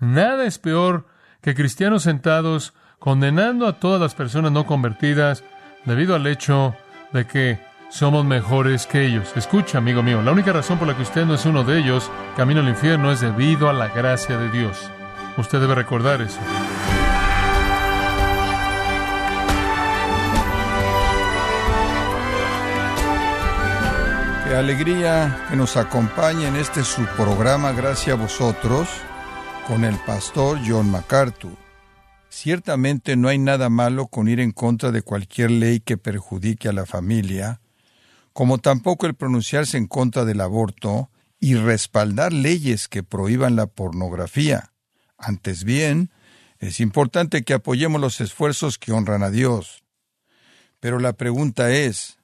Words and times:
Nada 0.00 0.46
es 0.46 0.58
peor 0.58 1.06
que 1.42 1.54
cristianos 1.54 2.04
sentados 2.04 2.72
condenando 2.98 3.66
a 3.66 3.74
todas 3.74 4.00
las 4.00 4.14
personas 4.14 4.50
no 4.50 4.64
convertidas 4.64 5.44
debido 5.84 6.14
al 6.14 6.26
hecho 6.26 6.74
de 7.12 7.26
que 7.26 7.58
somos 7.90 8.24
mejores 8.24 8.86
que 8.86 9.04
ellos. 9.04 9.30
Escucha, 9.36 9.76
amigo 9.78 10.02
mío, 10.02 10.22
la 10.22 10.32
única 10.32 10.54
razón 10.54 10.78
por 10.78 10.88
la 10.88 10.96
que 10.96 11.02
usted 11.02 11.26
no 11.26 11.34
es 11.34 11.44
uno 11.44 11.64
de 11.64 11.78
ellos, 11.78 12.10
camino 12.34 12.60
al 12.60 12.68
infierno, 12.68 13.12
es 13.12 13.20
debido 13.20 13.68
a 13.68 13.74
la 13.74 13.88
gracia 13.88 14.38
de 14.38 14.50
Dios. 14.50 14.90
Usted 15.36 15.60
debe 15.60 15.74
recordar 15.74 16.22
eso. 16.22 16.40
Qué 24.48 24.56
alegría 24.56 25.46
que 25.50 25.56
nos 25.56 25.76
acompañe 25.76 26.48
en 26.48 26.56
este 26.56 26.82
su 26.84 27.04
programa 27.16 27.72
Gracias 27.72 28.16
a 28.16 28.20
vosotros 28.20 28.88
con 29.66 29.84
el 29.84 29.96
pastor 29.98 30.58
John 30.66 30.90
MacArthur. 30.90 31.56
Ciertamente 32.28 33.16
no 33.16 33.28
hay 33.28 33.38
nada 33.38 33.68
malo 33.68 34.06
con 34.06 34.28
ir 34.28 34.40
en 34.40 34.52
contra 34.52 34.92
de 34.92 35.02
cualquier 35.02 35.50
ley 35.50 35.80
que 35.80 35.96
perjudique 35.96 36.68
a 36.68 36.72
la 36.72 36.86
familia, 36.86 37.60
como 38.32 38.58
tampoco 38.58 39.06
el 39.06 39.14
pronunciarse 39.14 39.76
en 39.76 39.86
contra 39.86 40.24
del 40.24 40.40
aborto 40.40 41.10
y 41.40 41.54
respaldar 41.54 42.32
leyes 42.32 42.88
que 42.88 43.02
prohíban 43.02 43.56
la 43.56 43.66
pornografía. 43.66 44.72
Antes 45.18 45.64
bien, 45.64 46.10
es 46.58 46.80
importante 46.80 47.42
que 47.42 47.54
apoyemos 47.54 48.00
los 48.00 48.20
esfuerzos 48.20 48.78
que 48.78 48.92
honran 48.92 49.22
a 49.22 49.30
Dios. 49.30 49.82
Pero 50.78 50.98
la 50.98 51.14
pregunta 51.14 51.72
es, 51.72 52.18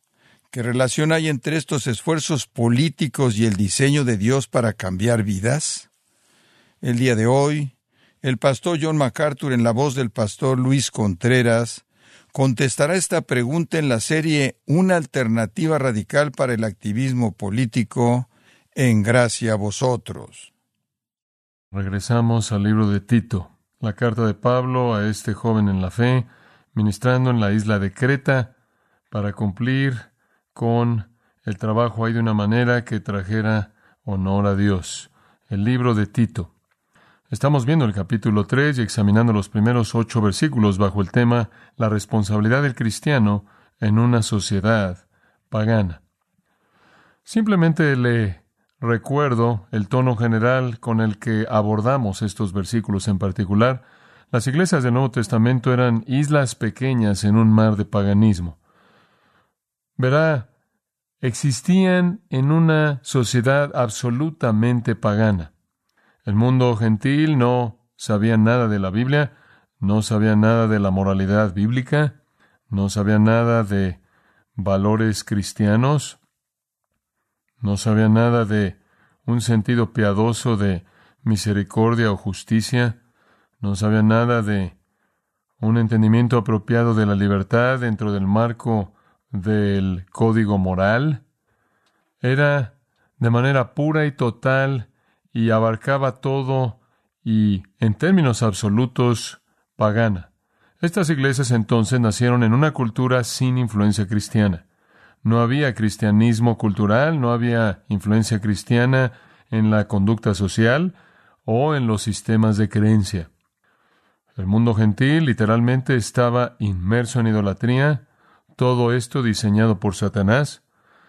¿qué 0.51 0.63
relación 0.63 1.13
hay 1.13 1.29
entre 1.29 1.57
estos 1.57 1.87
esfuerzos 1.87 2.47
políticos 2.47 3.37
y 3.37 3.47
el 3.47 3.57
diseño 3.57 4.05
de 4.05 4.17
Dios 4.17 4.47
para 4.49 4.73
cambiar 4.73 5.23
vidas? 5.23 5.91
El 6.87 6.99
día 6.99 7.17
de 7.17 7.27
hoy, 7.27 7.77
el 8.23 8.39
pastor 8.39 8.79
John 8.81 8.97
MacArthur, 8.97 9.53
en 9.53 9.65
la 9.65 9.73
voz 9.73 9.97
del 9.97 10.11
pastor 10.11 10.57
Luis 10.57 10.93
Contreras, 10.93 11.85
contestará 12.33 12.95
esta 12.95 13.23
pregunta 13.23 13.79
en 13.79 13.89
la 13.89 13.99
serie 13.99 14.61
Una 14.69 14.95
alternativa 14.95 15.81
radical 15.81 16.31
para 16.31 16.55
el 16.55 16.63
activismo 16.63 17.33
político, 17.33 18.29
en 18.77 19.03
gracia 19.03 19.55
a 19.55 19.57
vosotros. 19.57 20.55
Regresamos 21.73 22.53
al 22.53 22.63
libro 22.63 22.89
de 22.89 23.01
Tito, 23.01 23.51
la 23.81 23.95
carta 23.95 24.25
de 24.25 24.35
Pablo 24.35 24.95
a 24.95 25.09
este 25.09 25.35
joven 25.35 25.69
en 25.69 25.83
la 25.83 25.91
fe, 25.91 26.25
ministrando 26.73 27.31
en 27.31 27.41
la 27.41 27.51
isla 27.51 27.81
de 27.81 27.93
Creta, 27.93 28.55
para 29.11 29.33
cumplir 29.33 30.13
con 30.53 31.11
el 31.43 31.59
trabajo 31.59 32.05
ahí 32.05 32.13
de 32.13 32.21
una 32.21 32.35
manera 32.35 32.85
que 32.85 33.01
trajera 33.01 33.75
honor 34.05 34.47
a 34.47 34.55
Dios. 34.55 35.11
El 35.49 35.65
libro 35.65 35.97
de 35.97 36.07
Tito. 36.07 36.56
Estamos 37.29 37.67
viendo 37.67 37.85
el 37.85 37.93
capítulo 37.93 38.47
3 38.47 38.79
y 38.79 38.83
examinando 38.83 39.33
los 39.33 39.49
primeros 39.49 39.97
ocho 39.97 40.21
versículos 40.21 40.79
bajo 40.79 41.01
el 41.01 41.11
tema 41.11 41.51
La 41.77 41.89
responsabilidad 41.89 42.63
del 42.63 42.77
cristiano 42.77 43.47
en 43.81 43.99
una 43.99 44.23
sociedad 44.23 45.09
pagana. 45.49 46.03
Simplemente 47.25 47.97
le 47.97 48.45
recuerdo 48.79 49.67
el 49.73 49.89
tono 49.89 50.15
general 50.15 50.79
con 50.79 51.01
el 51.01 51.19
que 51.19 51.47
abordamos 51.51 52.23
estos 52.23 52.53
versículos 52.53 53.09
en 53.09 53.19
particular. 53.19 53.83
Las 54.31 54.47
iglesias 54.47 54.85
del 54.85 54.93
Nuevo 54.93 55.11
Testamento 55.11 55.73
eran 55.73 56.05
islas 56.07 56.55
pequeñas 56.55 57.25
en 57.25 57.37
un 57.37 57.51
mar 57.51 57.75
de 57.75 57.87
paganismo. 57.87 58.61
Verá, 59.97 60.51
existían 61.21 62.21
en 62.31 62.53
una 62.53 63.01
sociedad 63.03 63.73
absolutamente 63.75 64.95
pagana. 64.95 65.56
El 66.27 66.35
mundo 66.35 66.75
gentil 66.77 67.39
no 67.39 67.79
sabía 67.95 68.37
nada 68.37 68.67
de 68.67 68.81
la 68.81 68.91
Biblia, 68.91 69.37
no 69.79 70.03
sabía 70.03 70.35
nada 70.35 70.67
de 70.67 70.81
la 70.81 70.91
moralidad 70.91 71.55
bíblica, 71.55 72.25
no 72.69 72.89
sabía 72.89 73.21
nada 73.21 73.63
de 73.63 74.01
valores 74.57 75.23
cristianos, 75.23 76.19
no 77.61 77.77
sabía 77.77 78.09
nada 78.09 78.45
de 78.45 78.77
un 79.25 79.41
sentido 79.41 79.93
piadoso 79.93 80.57
de 80.57 80.85
misericordia 81.23 82.11
o 82.11 82.17
justicia, 82.17 83.05
no 83.61 83.77
sabía 83.77 84.03
nada 84.03 84.43
de 84.43 84.77
un 85.61 85.79
entendimiento 85.79 86.39
apropiado 86.39 86.95
de 86.95 87.07
la 87.07 87.15
libertad 87.15 87.79
dentro 87.79 88.13
del 88.13 88.27
marco 88.27 88.95
del 89.31 90.07
código 90.11 90.59
moral. 90.59 91.23
Era 92.19 92.75
de 93.19 93.31
manera 93.31 93.75
pura 93.75 94.07
y 94.07 94.11
total 94.11 94.91
y 95.37 95.51
abarcaba 95.51 96.23
todo 96.23 96.81
y, 97.23 97.63
en 97.79 97.93
términos 97.93 98.43
absolutos, 98.43 99.43
pagana. 99.77 100.31
Estas 100.81 101.11
iglesias 101.11 101.51
entonces 101.51 102.01
nacieron 102.01 102.43
en 102.43 102.55
una 102.55 102.71
cultura 102.71 103.23
sin 103.23 103.59
influencia 103.59 104.09
cristiana. 104.09 104.65
No 105.23 105.41
había 105.41 105.75
cristianismo 105.75 106.57
cultural, 106.57 107.21
no 107.21 107.33
había 107.33 107.85
influencia 107.89 108.41
cristiana 108.41 109.13
en 109.51 109.71
la 109.71 109.89
conducta 109.89 110.33
social 110.33 110.95
o 111.45 111.75
en 111.75 111.87
los 111.87 112.01
sistemas 112.01 112.57
de 112.57 112.71
creencia. 112.71 113.29
El 114.39 114.47
mundo 114.47 114.73
gentil 114.73 115.27
literalmente 115.27 115.97
estaba 115.97 116.57
inmerso 116.61 117.21
en 117.21 117.27
idolatría, 117.27 118.09
todo 118.57 118.95
esto 118.95 119.23
diseñado 119.23 119.81
por 119.81 119.97
Satanás, 119.97 120.63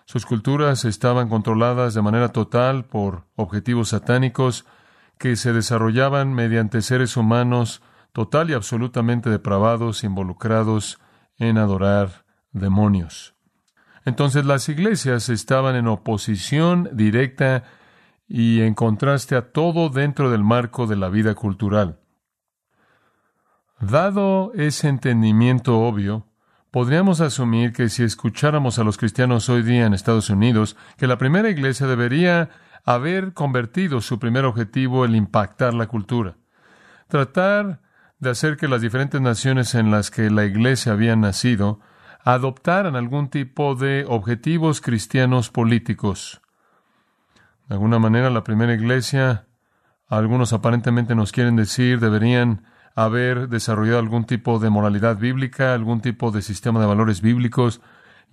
sus 0.07 0.25
culturas 0.25 0.85
estaban 0.85 1.27
controladas 1.27 1.93
de 1.93 2.01
manera 2.01 2.29
total 2.29 2.85
por 2.85 3.25
objetivos 3.35 3.89
satánicos 3.89 4.65
que 5.17 5.35
se 5.35 5.51
desarrollaban 5.51 6.33
mediante 6.33 6.81
seres 6.81 7.17
humanos 7.17 7.81
total 8.13 8.49
y 8.49 8.53
absolutamente 8.53 9.29
depravados, 9.29 10.05
involucrados 10.05 10.97
en 11.37 11.57
adorar 11.57 12.23
demonios. 12.53 13.35
Entonces 14.05 14.45
las 14.45 14.69
iglesias 14.69 15.27
estaban 15.27 15.75
en 15.75 15.87
oposición 15.87 16.89
directa 16.93 17.65
y 18.29 18.61
en 18.61 18.75
contraste 18.75 19.35
a 19.35 19.51
todo 19.51 19.89
dentro 19.89 20.31
del 20.31 20.45
marco 20.45 20.87
de 20.87 20.95
la 20.95 21.09
vida 21.09 21.35
cultural. 21.35 21.99
Dado 23.81 24.53
ese 24.55 24.87
entendimiento 24.87 25.77
obvio, 25.81 26.27
podríamos 26.71 27.21
asumir 27.21 27.73
que 27.73 27.89
si 27.89 28.03
escucháramos 28.03 28.79
a 28.79 28.83
los 28.83 28.97
cristianos 28.97 29.49
hoy 29.49 29.63
día 29.63 29.85
en 29.85 29.93
Estados 29.93 30.29
Unidos, 30.29 30.75
que 30.97 31.07
la 31.07 31.17
primera 31.17 31.49
iglesia 31.49 31.87
debería 31.87 32.49
haber 32.85 33.33
convertido 33.33 34.01
su 34.01 34.19
primer 34.19 34.45
objetivo 34.45 35.05
en 35.05 35.15
impactar 35.15 35.73
la 35.73 35.87
cultura. 35.87 36.35
Tratar 37.07 37.81
de 38.19 38.29
hacer 38.29 38.57
que 38.57 38.67
las 38.67 38.81
diferentes 38.81 39.21
naciones 39.21 39.75
en 39.75 39.91
las 39.91 40.09
que 40.09 40.29
la 40.29 40.45
iglesia 40.45 40.93
había 40.93 41.15
nacido 41.15 41.79
adoptaran 42.23 42.95
algún 42.95 43.29
tipo 43.29 43.75
de 43.75 44.05
objetivos 44.07 44.81
cristianos 44.81 45.49
políticos. 45.49 46.41
De 47.67 47.75
alguna 47.75 47.99
manera, 47.99 48.29
la 48.29 48.43
primera 48.43 48.73
iglesia, 48.73 49.47
algunos 50.07 50.53
aparentemente 50.53 51.15
nos 51.15 51.31
quieren 51.31 51.55
decir, 51.55 51.99
deberían 51.99 52.63
haber 52.97 53.47
desarrollado 53.47 53.99
algún 53.99 54.25
tipo 54.25 54.57
de 54.57 54.71
moralidad 54.71 55.17
bíblica, 55.17 55.75
algún 55.75 56.01
tipo 56.01 56.31
de 56.31 56.41
sistema 56.41 56.79
de 56.79 56.87
valores 56.87 57.21
bíblicos 57.21 57.79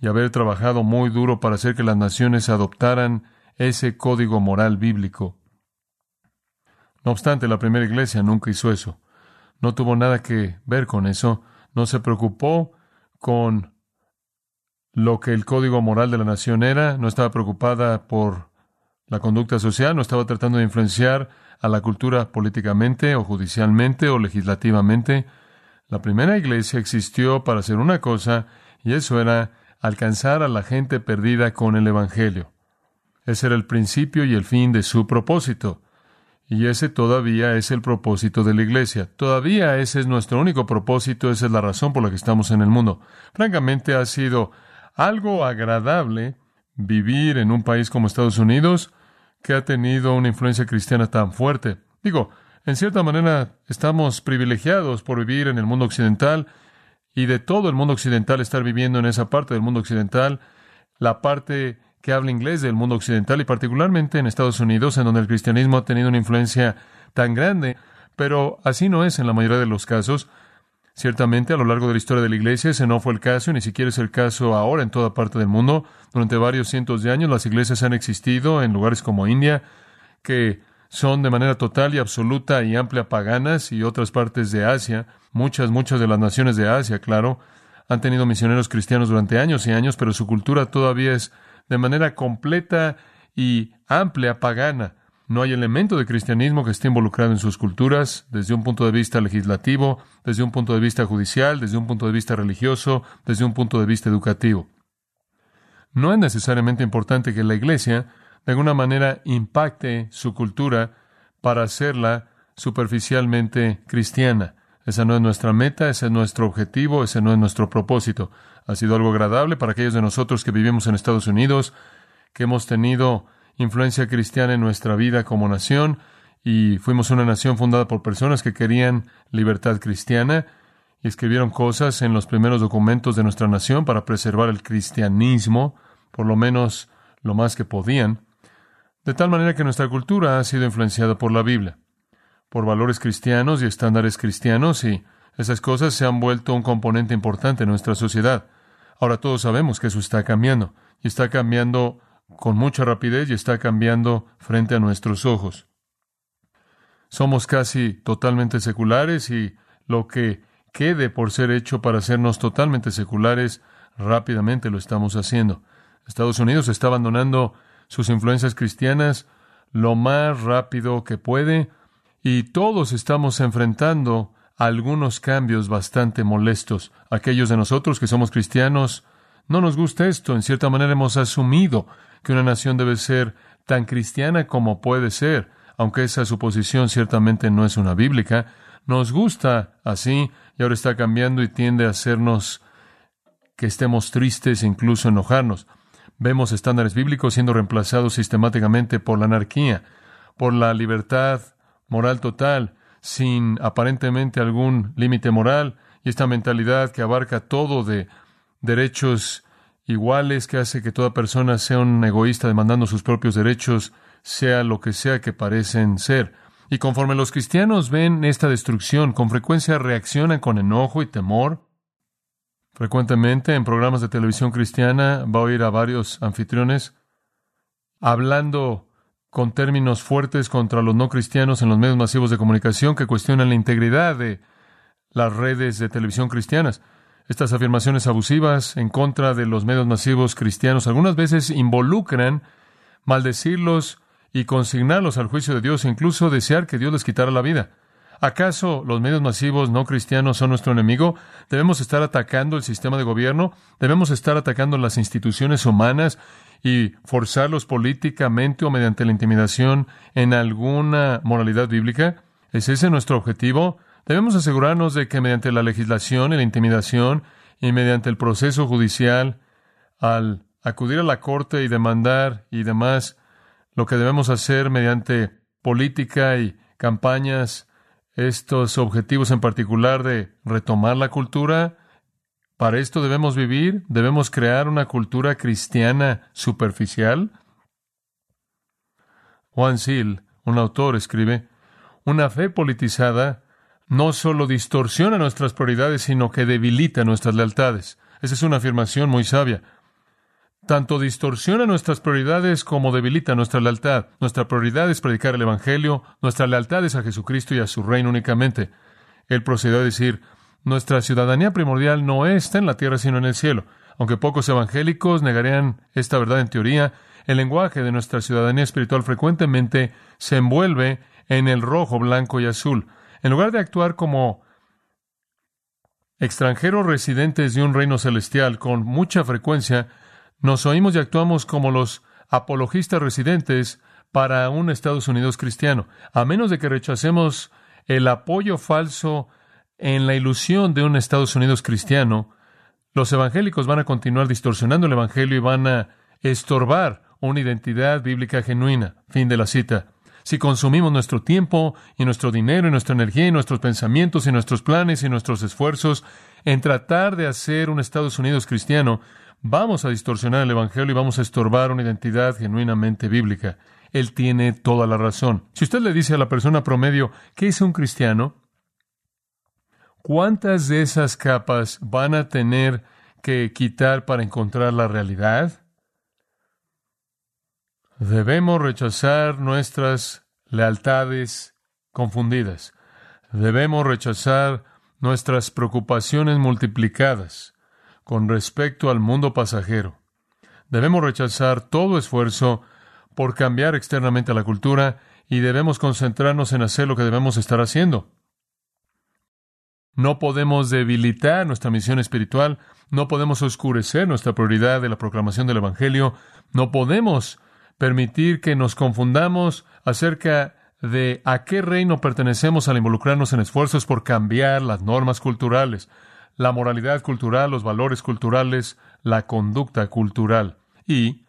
y 0.01 0.07
haber 0.07 0.31
trabajado 0.31 0.81
muy 0.81 1.11
duro 1.11 1.39
para 1.39 1.53
hacer 1.53 1.75
que 1.75 1.83
las 1.83 1.95
naciones 1.95 2.49
adoptaran 2.49 3.25
ese 3.57 3.95
código 3.95 4.39
moral 4.39 4.77
bíblico. 4.77 5.37
No 7.03 7.11
obstante, 7.11 7.47
la 7.47 7.59
primera 7.59 7.85
iglesia 7.85 8.23
nunca 8.23 8.49
hizo 8.49 8.71
eso. 8.71 8.99
No 9.61 9.75
tuvo 9.75 9.95
nada 9.95 10.23
que 10.23 10.57
ver 10.65 10.87
con 10.87 11.05
eso. 11.05 11.43
No 11.75 11.85
se 11.85 11.99
preocupó 11.99 12.71
con 13.19 13.75
lo 14.93 15.19
que 15.19 15.33
el 15.35 15.45
código 15.45 15.79
moral 15.83 16.09
de 16.09 16.17
la 16.17 16.25
nación 16.25 16.63
era. 16.63 16.97
No 16.97 17.07
estaba 17.07 17.29
preocupada 17.29 18.07
por 18.07 18.49
la 19.07 19.19
conducta 19.19 19.59
social. 19.59 19.95
No 19.95 20.01
estaba 20.01 20.25
tratando 20.25 20.57
de 20.57 20.63
influenciar 20.63 21.29
a 21.59 21.67
la 21.67 21.81
cultura 21.81 22.31
políticamente 22.31 23.15
o 23.15 23.23
judicialmente 23.23 24.09
o 24.09 24.19
legislativamente. 24.19 25.25
La 25.87 26.01
primera 26.01 26.37
iglesia 26.37 26.79
existió 26.79 27.43
para 27.43 27.59
hacer 27.59 27.77
una 27.77 28.01
cosa, 28.01 28.47
y 28.83 28.93
eso 28.93 29.21
era 29.21 29.51
alcanzar 29.79 30.43
a 30.43 30.47
la 30.47 30.63
gente 30.63 30.99
perdida 30.99 31.53
con 31.53 31.75
el 31.75 31.87
Evangelio. 31.87 32.51
Ese 33.25 33.47
era 33.47 33.55
el 33.55 33.65
principio 33.65 34.23
y 34.23 34.35
el 34.35 34.43
fin 34.43 34.71
de 34.71 34.83
su 34.83 35.07
propósito. 35.07 35.81
Y 36.47 36.67
ese 36.67 36.89
todavía 36.89 37.55
es 37.55 37.71
el 37.71 37.81
propósito 37.81 38.43
de 38.43 38.53
la 38.53 38.61
iglesia. 38.61 39.09
Todavía 39.15 39.77
ese 39.77 39.99
es 39.99 40.07
nuestro 40.07 40.39
único 40.39 40.67
propósito, 40.67 41.31
esa 41.31 41.47
es 41.47 41.51
la 41.51 41.61
razón 41.61 41.91
por 41.91 42.03
la 42.03 42.09
que 42.09 42.15
estamos 42.15 42.51
en 42.51 42.61
el 42.61 42.69
mundo. 42.69 43.01
Francamente 43.33 43.95
ha 43.95 44.05
sido 44.05 44.51
algo 44.93 45.43
agradable 45.43 46.35
vivir 46.75 47.37
en 47.37 47.51
un 47.51 47.63
país 47.63 47.89
como 47.89 48.05
Estados 48.05 48.37
Unidos, 48.37 48.93
que 49.45 49.53
ha 49.53 49.63
tenido 49.63 50.15
una 50.15 50.27
influencia 50.27 50.65
cristiana 50.65 51.11
tan 51.11 51.31
fuerte. 51.31 51.77
Digo, 52.01 52.31
en 52.65 52.75
cierta 52.75 53.03
manera 53.03 53.59
estamos 53.67 54.19
privilegiados 54.21 55.03
por 55.03 55.23
vivir 55.23 55.47
en 55.47 55.59
el 55.59 55.67
mundo 55.67 55.85
occidental 55.85 56.47
y 57.13 57.27
de 57.27 57.37
todo 57.37 57.69
el 57.69 57.75
mundo 57.75 57.93
occidental 57.93 58.41
estar 58.41 58.63
viviendo 58.63 58.97
en 58.97 59.05
esa 59.05 59.29
parte 59.29 59.53
del 59.53 59.61
mundo 59.61 59.81
occidental, 59.81 60.39
la 60.97 61.21
parte 61.21 61.77
que 62.01 62.11
habla 62.11 62.31
inglés 62.31 62.63
del 62.63 62.73
mundo 62.73 62.95
occidental 62.95 63.39
y 63.39 63.45
particularmente 63.45 64.17
en 64.17 64.25
Estados 64.25 64.59
Unidos, 64.59 64.97
en 64.97 65.03
donde 65.03 65.21
el 65.21 65.27
cristianismo 65.27 65.77
ha 65.77 65.85
tenido 65.85 66.09
una 66.09 66.17
influencia 66.17 66.77
tan 67.13 67.35
grande. 67.35 67.77
Pero 68.15 68.57
así 68.63 68.89
no 68.89 69.05
es 69.05 69.19
en 69.19 69.27
la 69.27 69.33
mayoría 69.33 69.59
de 69.59 69.67
los 69.67 69.85
casos. 69.85 70.27
Ciertamente, 70.97 71.51
a 71.53 71.57
lo 71.57 71.65
largo 71.65 71.87
de 71.87 71.93
la 71.93 71.97
historia 71.97 72.23
de 72.23 72.29
la 72.29 72.37
Iglesia, 72.37 72.71
ese 72.71 72.87
no 72.87 73.01
fue 73.01 73.11
el 73.11 73.19
caso, 73.19 73.51
ni 73.51 73.59
siquiera 73.59 73.89
es 73.89 73.97
el 73.97 74.11
caso 74.11 74.55
ahora 74.55 74.81
en 74.81 74.89
toda 74.89 75.13
parte 75.13 75.37
del 75.37 75.49
mundo. 75.49 75.83
Durante 76.13 76.37
varios 76.37 76.69
cientos 76.69 77.03
de 77.03 77.11
años, 77.11 77.29
las 77.29 77.45
iglesias 77.45 77.83
han 77.83 77.91
existido 77.91 78.63
en 78.63 78.71
lugares 78.71 79.03
como 79.03 79.27
India, 79.27 79.63
que 80.21 80.61
son 80.87 81.21
de 81.21 81.29
manera 81.29 81.55
total 81.55 81.93
y 81.93 81.97
absoluta 81.97 82.63
y 82.63 82.77
amplia 82.77 83.09
paganas, 83.09 83.73
y 83.73 83.83
otras 83.83 84.11
partes 84.11 84.51
de 84.51 84.63
Asia, 84.63 85.07
muchas, 85.33 85.69
muchas 85.69 85.99
de 85.99 86.07
las 86.07 86.17
naciones 86.17 86.55
de 86.55 86.69
Asia, 86.69 86.99
claro, 86.99 87.39
han 87.89 87.99
tenido 87.99 88.25
misioneros 88.25 88.69
cristianos 88.69 89.09
durante 89.09 89.37
años 89.37 89.67
y 89.67 89.73
años, 89.73 89.97
pero 89.97 90.13
su 90.13 90.25
cultura 90.25 90.67
todavía 90.67 91.11
es 91.11 91.33
de 91.67 91.77
manera 91.77 92.15
completa 92.15 92.95
y 93.35 93.73
amplia 93.87 94.39
pagana. 94.39 94.95
No 95.27 95.41
hay 95.41 95.53
elemento 95.53 95.97
de 95.97 96.05
cristianismo 96.05 96.63
que 96.63 96.71
esté 96.71 96.87
involucrado 96.87 97.31
en 97.31 97.39
sus 97.39 97.57
culturas, 97.57 98.27
desde 98.29 98.53
un 98.53 98.63
punto 98.63 98.85
de 98.85 98.91
vista 98.91 99.21
legislativo, 99.21 99.97
desde 100.23 100.43
un 100.43 100.51
punto 100.51 100.73
de 100.73 100.79
vista 100.79 101.05
judicial, 101.05 101.59
desde 101.59 101.77
un 101.77 101.87
punto 101.87 102.05
de 102.05 102.11
vista 102.11 102.35
religioso, 102.35 103.01
desde 103.25 103.43
un 103.43 103.53
punto 103.53 103.79
de 103.79 103.87
vista 103.87 104.07
educativo. 104.09 104.67
No 105.93 106.13
es 106.13 106.19
necesariamente 106.19 106.83
importante 106.83 107.33
que 107.33 107.43
la 107.43 107.55
Iglesia, 107.55 108.07
de 108.45 108.51
alguna 108.51 108.75
manera, 108.75 109.21
impacte 109.25 110.07
su 110.11 110.35
cultura 110.35 110.97
para 111.41 111.63
hacerla 111.63 112.29
superficialmente 112.55 113.81
cristiana. 113.87 114.55
Esa 114.85 115.05
no 115.05 115.15
es 115.15 115.21
nuestra 115.21 115.53
meta, 115.53 115.89
ese 115.89 116.05
es 116.05 116.11
nuestro 116.11 116.45
objetivo, 116.45 117.03
ese 117.03 117.21
no 117.21 117.31
es 117.31 117.39
nuestro 117.39 117.69
propósito. 117.69 118.29
Ha 118.67 118.75
sido 118.75 118.95
algo 118.95 119.09
agradable 119.09 119.57
para 119.57 119.71
aquellos 119.71 119.95
de 119.95 120.01
nosotros 120.01 120.43
que 120.43 120.51
vivimos 120.51 120.85
en 120.85 120.93
Estados 120.93 121.25
Unidos, 121.25 121.73
que 122.33 122.43
hemos 122.43 122.67
tenido 122.67 123.25
influencia 123.57 124.07
cristiana 124.07 124.53
en 124.53 124.61
nuestra 124.61 124.95
vida 124.95 125.23
como 125.23 125.47
nación 125.47 125.99
y 126.43 126.77
fuimos 126.77 127.09
una 127.11 127.25
nación 127.25 127.57
fundada 127.57 127.87
por 127.87 128.01
personas 128.01 128.43
que 128.43 128.53
querían 128.53 129.05
libertad 129.31 129.79
cristiana 129.79 130.45
y 131.01 131.07
escribieron 131.07 131.49
cosas 131.49 132.01
en 132.01 132.13
los 132.13 132.27
primeros 132.27 132.61
documentos 132.61 133.15
de 133.15 133.23
nuestra 133.23 133.47
nación 133.47 133.85
para 133.85 134.05
preservar 134.05 134.49
el 134.49 134.61
cristianismo, 134.61 135.75
por 136.11 136.25
lo 136.25 136.35
menos 136.35 136.89
lo 137.21 137.33
más 137.33 137.55
que 137.55 137.65
podían, 137.65 138.21
de 139.03 139.13
tal 139.13 139.29
manera 139.29 139.55
que 139.55 139.63
nuestra 139.63 139.87
cultura 139.87 140.39
ha 140.39 140.43
sido 140.43 140.65
influenciada 140.65 141.17
por 141.17 141.31
la 141.31 141.43
Biblia, 141.43 141.77
por 142.49 142.65
valores 142.65 142.99
cristianos 142.99 143.61
y 143.61 143.65
estándares 143.65 144.17
cristianos 144.17 144.83
y 144.83 145.03
esas 145.37 145.61
cosas 145.61 145.93
se 145.93 146.05
han 146.05 146.19
vuelto 146.19 146.53
un 146.53 146.63
componente 146.63 147.13
importante 147.13 147.63
en 147.63 147.69
nuestra 147.69 147.95
sociedad. 147.95 148.45
Ahora 148.99 149.17
todos 149.17 149.41
sabemos 149.41 149.79
que 149.79 149.87
eso 149.87 149.99
está 149.99 150.23
cambiando 150.23 150.73
y 151.01 151.07
está 151.07 151.29
cambiando 151.29 151.99
con 152.37 152.57
mucha 152.57 152.85
rapidez 152.85 153.29
y 153.29 153.33
está 153.33 153.57
cambiando 153.57 154.27
frente 154.37 154.75
a 154.75 154.79
nuestros 154.79 155.25
ojos. 155.25 155.67
Somos 157.09 157.47
casi 157.47 157.93
totalmente 157.93 158.59
seculares 158.59 159.29
y 159.29 159.55
lo 159.87 160.07
que 160.07 160.43
quede 160.73 161.09
por 161.09 161.31
ser 161.31 161.51
hecho 161.51 161.81
para 161.81 161.99
hacernos 161.99 162.39
totalmente 162.39 162.91
seculares, 162.91 163.61
rápidamente 163.97 164.69
lo 164.69 164.77
estamos 164.77 165.15
haciendo. 165.15 165.61
Estados 166.07 166.39
Unidos 166.39 166.67
está 166.67 166.87
abandonando 166.87 167.53
sus 167.87 168.09
influencias 168.09 168.55
cristianas 168.55 169.27
lo 169.71 169.95
más 169.95 170.41
rápido 170.41 171.03
que 171.03 171.17
puede 171.17 171.69
y 172.23 172.43
todos 172.43 172.91
estamos 172.91 173.39
enfrentando 173.39 174.33
algunos 174.57 175.19
cambios 175.19 175.67
bastante 175.67 176.23
molestos. 176.23 176.91
Aquellos 177.09 177.49
de 177.49 177.57
nosotros 177.57 177.99
que 177.99 178.07
somos 178.07 178.31
cristianos, 178.31 179.03
no 179.47 179.61
nos 179.61 179.77
gusta 179.77 180.07
esto. 180.07 180.33
En 180.33 180.41
cierta 180.41 180.69
manera 180.69 180.91
hemos 180.91 181.17
asumido 181.17 181.87
que 182.23 182.31
una 182.31 182.43
nación 182.43 182.77
debe 182.77 182.95
ser 182.95 183.35
tan 183.65 183.85
cristiana 183.85 184.47
como 184.47 184.81
puede 184.81 185.11
ser, 185.11 185.51
aunque 185.77 186.03
esa 186.03 186.25
suposición 186.25 186.89
ciertamente 186.89 187.51
no 187.51 187.65
es 187.65 187.77
una 187.77 187.93
bíblica, 187.93 188.47
nos 188.85 189.11
gusta 189.11 189.75
así 189.83 190.31
y 190.57 190.63
ahora 190.63 190.73
está 190.75 190.95
cambiando 190.95 191.41
y 191.41 191.47
tiende 191.47 191.85
a 191.85 191.89
hacernos 191.89 192.61
que 193.55 193.65
estemos 193.65 194.11
tristes 194.11 194.63
e 194.63 194.67
incluso 194.67 195.09
enojarnos. 195.09 195.67
Vemos 196.17 196.51
estándares 196.51 196.93
bíblicos 196.93 197.33
siendo 197.33 197.53
reemplazados 197.53 198.13
sistemáticamente 198.13 198.99
por 198.99 199.19
la 199.19 199.25
anarquía, 199.25 199.83
por 200.37 200.53
la 200.53 200.73
libertad 200.73 201.41
moral 201.87 202.19
total, 202.19 202.75
sin 203.01 203.57
aparentemente 203.61 204.39
algún 204.39 204.93
límite 204.95 205.31
moral, 205.31 205.77
y 206.03 206.09
esta 206.09 206.27
mentalidad 206.27 206.91
que 206.91 207.01
abarca 207.01 207.41
todo 207.41 207.83
de 207.83 208.07
derechos 208.65 209.43
iguales, 209.85 210.47
que 210.47 210.57
hace 210.57 210.81
que 210.81 210.91
toda 210.91 211.13
persona 211.13 211.57
sea 211.57 211.79
un 211.79 212.03
egoísta 212.03 212.47
demandando 212.47 212.87
sus 212.87 213.03
propios 213.03 213.35
derechos, 213.35 213.93
sea 214.23 214.63
lo 214.63 214.79
que 214.79 214.93
sea 214.93 215.21
que 215.21 215.33
parecen 215.33 215.99
ser. 215.99 216.33
Y 216.69 216.79
conforme 216.79 217.15
los 217.15 217.31
cristianos 217.31 217.89
ven 217.89 218.25
esta 218.25 218.49
destrucción, 218.49 219.13
con 219.13 219.29
frecuencia 219.29 219.77
reaccionan 219.77 220.39
con 220.39 220.57
enojo 220.57 221.01
y 221.01 221.05
temor. 221.05 221.61
Frecuentemente 222.73 223.53
en 223.53 223.63
programas 223.63 224.01
de 224.01 224.09
televisión 224.09 224.51
cristiana 224.51 225.25
va 225.25 225.39
a 225.39 225.43
oír 225.43 225.63
a 225.63 225.69
varios 225.69 226.21
anfitriones 226.21 226.95
hablando 228.01 228.89
con 229.29 229.51
términos 229.51 230.01
fuertes 230.01 230.49
contra 230.49 230.81
los 230.81 230.95
no 230.95 231.09
cristianos 231.09 231.61
en 231.61 231.69
los 231.69 231.77
medios 231.77 231.97
masivos 231.97 232.29
de 232.29 232.37
comunicación 232.37 232.95
que 232.95 233.05
cuestionan 233.05 233.49
la 233.49 233.55
integridad 233.55 234.15
de 234.15 234.41
las 235.11 235.33
redes 235.33 235.77
de 235.77 235.89
televisión 235.89 236.29
cristianas. 236.29 236.81
Estas 237.27 237.53
afirmaciones 237.53 238.05
abusivas 238.05 238.77
en 238.77 238.89
contra 238.89 239.33
de 239.33 239.47
los 239.47 239.65
medios 239.65 239.87
masivos 239.87 240.35
cristianos 240.35 240.85
algunas 240.85 241.15
veces 241.15 241.49
involucran 241.49 242.43
maldecirlos 243.03 243.99
y 244.31 244.45
consignarlos 244.45 245.17
al 245.17 245.27
juicio 245.27 245.55
de 245.55 245.61
Dios 245.61 245.85
incluso 245.85 246.29
desear 246.29 246.67
que 246.67 246.77
Dios 246.77 246.93
les 246.93 247.03
quitara 247.03 247.31
la 247.31 247.41
vida. 247.41 247.71
¿Acaso 248.21 248.83
los 248.85 249.01
medios 249.01 249.21
masivos 249.21 249.69
no 249.71 249.85
cristianos 249.85 250.37
son 250.37 250.49
nuestro 250.49 250.71
enemigo? 250.71 251.15
¿Debemos 251.49 251.81
estar 251.81 252.03
atacando 252.03 252.57
el 252.57 252.63
sistema 252.63 252.97
de 252.97 253.03
gobierno? 253.03 253.53
¿Debemos 253.79 254.11
estar 254.11 254.37
atacando 254.37 254.77
las 254.77 254.97
instituciones 254.97 255.65
humanas 255.65 256.19
y 256.63 256.93
forzarlos 257.05 257.65
políticamente 257.65 258.65
o 258.65 258.71
mediante 258.71 259.03
la 259.03 259.11
intimidación 259.11 259.87
en 260.13 260.33
alguna 260.33 261.21
moralidad 261.23 261.67
bíblica? 261.67 262.23
¿Es 262.51 262.69
ese 262.69 262.89
nuestro 262.89 263.17
objetivo? 263.17 263.77
Debemos 264.05 264.35
asegurarnos 264.35 264.93
de 264.93 265.07
que 265.07 265.19
mediante 265.19 265.51
la 265.51 265.63
legislación 265.63 266.31
y 266.31 266.35
la 266.35 266.43
intimidación 266.43 267.23
y 267.59 267.71
mediante 267.71 268.09
el 268.09 268.17
proceso 268.17 268.67
judicial, 268.67 269.39
al 269.99 270.45
acudir 270.61 270.99
a 270.99 271.03
la 271.03 271.19
corte 271.19 271.63
y 271.63 271.67
demandar 271.67 272.45
y 272.51 272.63
demás, 272.63 273.17
lo 273.73 273.87
que 273.87 273.95
debemos 273.95 274.29
hacer 274.29 274.69
mediante 274.69 275.31
política 275.63 276.37
y 276.37 276.55
campañas, 276.77 277.67
estos 278.13 278.77
objetivos 278.77 279.31
en 279.31 279.41
particular 279.41 280.03
de 280.03 280.33
retomar 280.43 280.97
la 280.97 281.09
cultura, 281.09 281.77
para 282.57 282.79
esto 282.79 283.01
debemos 283.01 283.35
vivir, 283.35 283.83
debemos 283.89 284.29
crear 284.29 284.69
una 284.69 284.85
cultura 284.85 285.35
cristiana 285.35 286.29
superficial. 286.31 287.31
Juan 289.49 289.77
Seal, 289.77 290.23
un 290.45 290.57
autor, 290.57 290.95
escribe, 290.95 291.49
una 292.05 292.29
fe 292.29 292.49
politizada 292.49 293.44
no 293.87 294.13
solo 294.13 294.47
distorsiona 294.47 295.17
nuestras 295.17 295.53
prioridades, 295.53 296.03
sino 296.03 296.31
que 296.31 296.45
debilita 296.45 297.03
nuestras 297.03 297.35
lealtades. 297.35 297.99
Esa 298.21 298.33
es 298.33 298.43
una 298.43 298.57
afirmación 298.57 299.09
muy 299.09 299.23
sabia. 299.23 299.61
Tanto 300.67 300.97
distorsiona 300.97 301.67
nuestras 301.67 302.01
prioridades 302.01 302.63
como 302.63 302.91
debilita 302.91 303.35
nuestra 303.35 303.59
lealtad. 303.59 304.07
Nuestra 304.19 304.47
prioridad 304.47 304.89
es 304.89 304.99
predicar 304.99 305.35
el 305.35 305.43
Evangelio, 305.43 306.01
nuestra 306.21 306.47
lealtad 306.47 306.83
es 306.85 306.95
a 306.95 307.03
Jesucristo 307.03 307.53
y 307.53 307.59
a 307.59 307.67
su 307.67 307.83
reino 307.83 308.09
únicamente. 308.09 308.71
Él 309.27 309.43
procedió 309.43 309.77
a 309.77 309.83
decir, 309.83 310.21
nuestra 310.63 311.01
ciudadanía 311.01 311.53
primordial 311.53 312.07
no 312.07 312.25
está 312.25 312.57
en 312.57 312.65
la 312.65 312.77
tierra 312.77 312.97
sino 312.97 313.19
en 313.19 313.25
el 313.25 313.35
cielo. 313.35 313.65
Aunque 313.99 314.17
pocos 314.17 314.49
evangélicos 314.49 315.21
negarían 315.21 315.81
esta 315.93 316.17
verdad 316.17 316.39
en 316.39 316.47
teoría, 316.47 316.93
el 317.27 317.37
lenguaje 317.37 317.83
de 317.83 317.91
nuestra 317.91 318.21
ciudadanía 318.21 318.63
espiritual 318.63 319.03
frecuentemente 319.03 319.93
se 320.17 320.37
envuelve 320.37 320.99
en 321.27 321.47
el 321.47 321.61
rojo, 321.61 321.99
blanco 321.99 322.39
y 322.39 322.47
azul. 322.47 322.87
En 323.25 323.31
lugar 323.31 323.51
de 323.51 323.57
actuar 323.57 323.95
como 323.95 324.43
extranjeros 326.19 326.85
residentes 326.85 327.55
de 327.55 327.63
un 327.63 327.73
reino 327.73 327.97
celestial 327.97 328.59
con 328.59 328.83
mucha 328.83 329.23
frecuencia, 329.23 329.87
nos 330.41 330.67
oímos 330.67 330.93
y 330.93 330.99
actuamos 330.99 331.47
como 331.47 331.71
los 331.71 332.03
apologistas 332.29 333.01
residentes 333.01 333.81
para 334.11 334.47
un 334.51 334.69
Estados 334.69 335.07
Unidos 335.07 335.37
cristiano, 335.37 335.87
a 336.13 336.23
menos 336.23 336.51
de 336.51 336.59
que 336.59 336.69
rechacemos 336.69 337.51
el 337.87 338.07
apoyo 338.09 338.59
falso 338.59 339.27
en 339.79 340.05
la 340.05 340.13
ilusión 340.13 340.75
de 340.75 340.83
un 340.83 340.95
Estados 340.95 341.35
Unidos 341.35 341.63
cristiano, 341.63 342.29
los 342.93 343.11
evangélicos 343.11 343.65
van 343.65 343.79
a 343.79 343.85
continuar 343.85 344.27
distorsionando 344.27 344.85
el 344.85 344.93
Evangelio 344.93 345.37
y 345.37 345.39
van 345.39 345.65
a 345.65 345.89
estorbar 346.21 347.01
una 347.21 347.39
identidad 347.39 348.03
bíblica 348.03 348.43
genuina. 348.43 348.97
Fin 349.09 349.27
de 349.29 349.37
la 349.37 349.47
cita 349.47 349.94
si 350.25 350.39
consumimos 350.39 350.91
nuestro 350.91 351.21
tiempo 351.21 351.75
y 351.97 352.03
nuestro 352.03 352.31
dinero 352.31 352.67
y 352.67 352.71
nuestra 352.71 352.95
energía 352.95 353.27
y 353.27 353.31
nuestros 353.31 353.59
pensamientos 353.59 354.25
y 354.25 354.31
nuestros 354.31 354.63
planes 354.63 355.03
y 355.03 355.09
nuestros 355.09 355.43
esfuerzos 355.43 356.03
en 356.45 356.61
tratar 356.61 357.15
de 357.15 357.27
hacer 357.27 357.69
un 357.69 357.79
Estados 357.79 358.17
Unidos 358.17 358.47
cristiano, 358.47 359.01
vamos 359.43 359.85
a 359.85 359.89
distorsionar 359.89 360.41
el 360.41 360.49
Evangelio 360.49 360.91
y 360.91 360.95
vamos 360.95 361.19
a 361.19 361.21
estorbar 361.21 361.71
una 361.71 361.83
identidad 361.83 362.35
genuinamente 362.35 363.07
bíblica. 363.07 363.59
él 363.91 364.13
tiene 364.13 364.51
toda 364.51 364.87
la 364.87 364.97
razón. 364.97 365.45
Si 365.53 365.63
usted 365.63 365.79
le 365.79 365.93
dice 365.93 366.15
a 366.15 366.17
la 366.17 366.27
persona 366.27 366.63
promedio, 366.63 367.11
¿qué 367.35 367.47
es 367.47 367.61
un 367.61 367.71
cristiano? 367.71 368.41
¿Cuántas 370.01 370.67
de 370.67 370.81
esas 370.81 371.17
capas 371.17 371.77
van 371.81 372.15
a 372.15 372.29
tener 372.29 372.83
que 373.21 373.53
quitar 373.53 374.05
para 374.05 374.23
encontrar 374.23 374.73
la 374.73 374.87
realidad? 374.87 375.64
Debemos 377.99 378.61
rechazar 378.61 379.39
nuestras 379.39 380.27
lealtades 380.47 381.55
confundidas. 381.93 382.73
Debemos 383.31 383.87
rechazar 383.87 384.65
nuestras 384.99 385.49
preocupaciones 385.49 386.37
multiplicadas 386.37 387.53
con 388.03 388.27
respecto 388.27 388.89
al 388.89 388.99
mundo 388.99 389.33
pasajero. 389.33 390.01
Debemos 390.67 391.01
rechazar 391.03 391.61
todo 391.61 391.97
esfuerzo 391.97 392.63
por 393.15 393.33
cambiar 393.33 393.75
externamente 393.75 394.33
la 394.33 394.43
cultura 394.43 394.99
y 395.29 395.39
debemos 395.39 395.79
concentrarnos 395.79 396.51
en 396.51 396.63
hacer 396.63 396.89
lo 396.89 396.97
que 396.97 397.03
debemos 397.03 397.37
estar 397.37 397.61
haciendo. 397.61 398.11
No 399.93 400.19
podemos 400.19 400.69
debilitar 400.69 401.47
nuestra 401.47 401.71
misión 401.71 401.99
espiritual, 401.99 402.59
no 402.89 403.07
podemos 403.07 403.41
oscurecer 403.41 404.05
nuestra 404.05 404.35
prioridad 404.35 404.81
de 404.81 404.89
la 404.89 404.97
proclamación 404.97 405.47
del 405.47 405.57
Evangelio, 405.57 406.13
no 406.51 406.73
podemos 406.73 407.39
permitir 407.77 408.41
que 408.41 408.55
nos 408.55 408.75
confundamos 408.75 409.65
acerca 409.83 410.55
de 410.81 411.21
a 411.25 411.43
qué 411.43 411.61
reino 411.61 411.99
pertenecemos 411.99 412.67
al 412.67 412.77
involucrarnos 412.77 413.33
en 413.33 413.39
esfuerzos 413.39 413.85
por 413.85 414.03
cambiar 414.03 414.61
las 414.61 414.81
normas 414.81 415.19
culturales, 415.19 415.89
la 416.35 416.51
moralidad 416.51 417.01
cultural, 417.01 417.51
los 417.51 417.63
valores 417.63 418.01
culturales, 418.01 418.77
la 419.03 419.25
conducta 419.25 419.87
cultural. 419.87 420.57
Y, 420.85 421.25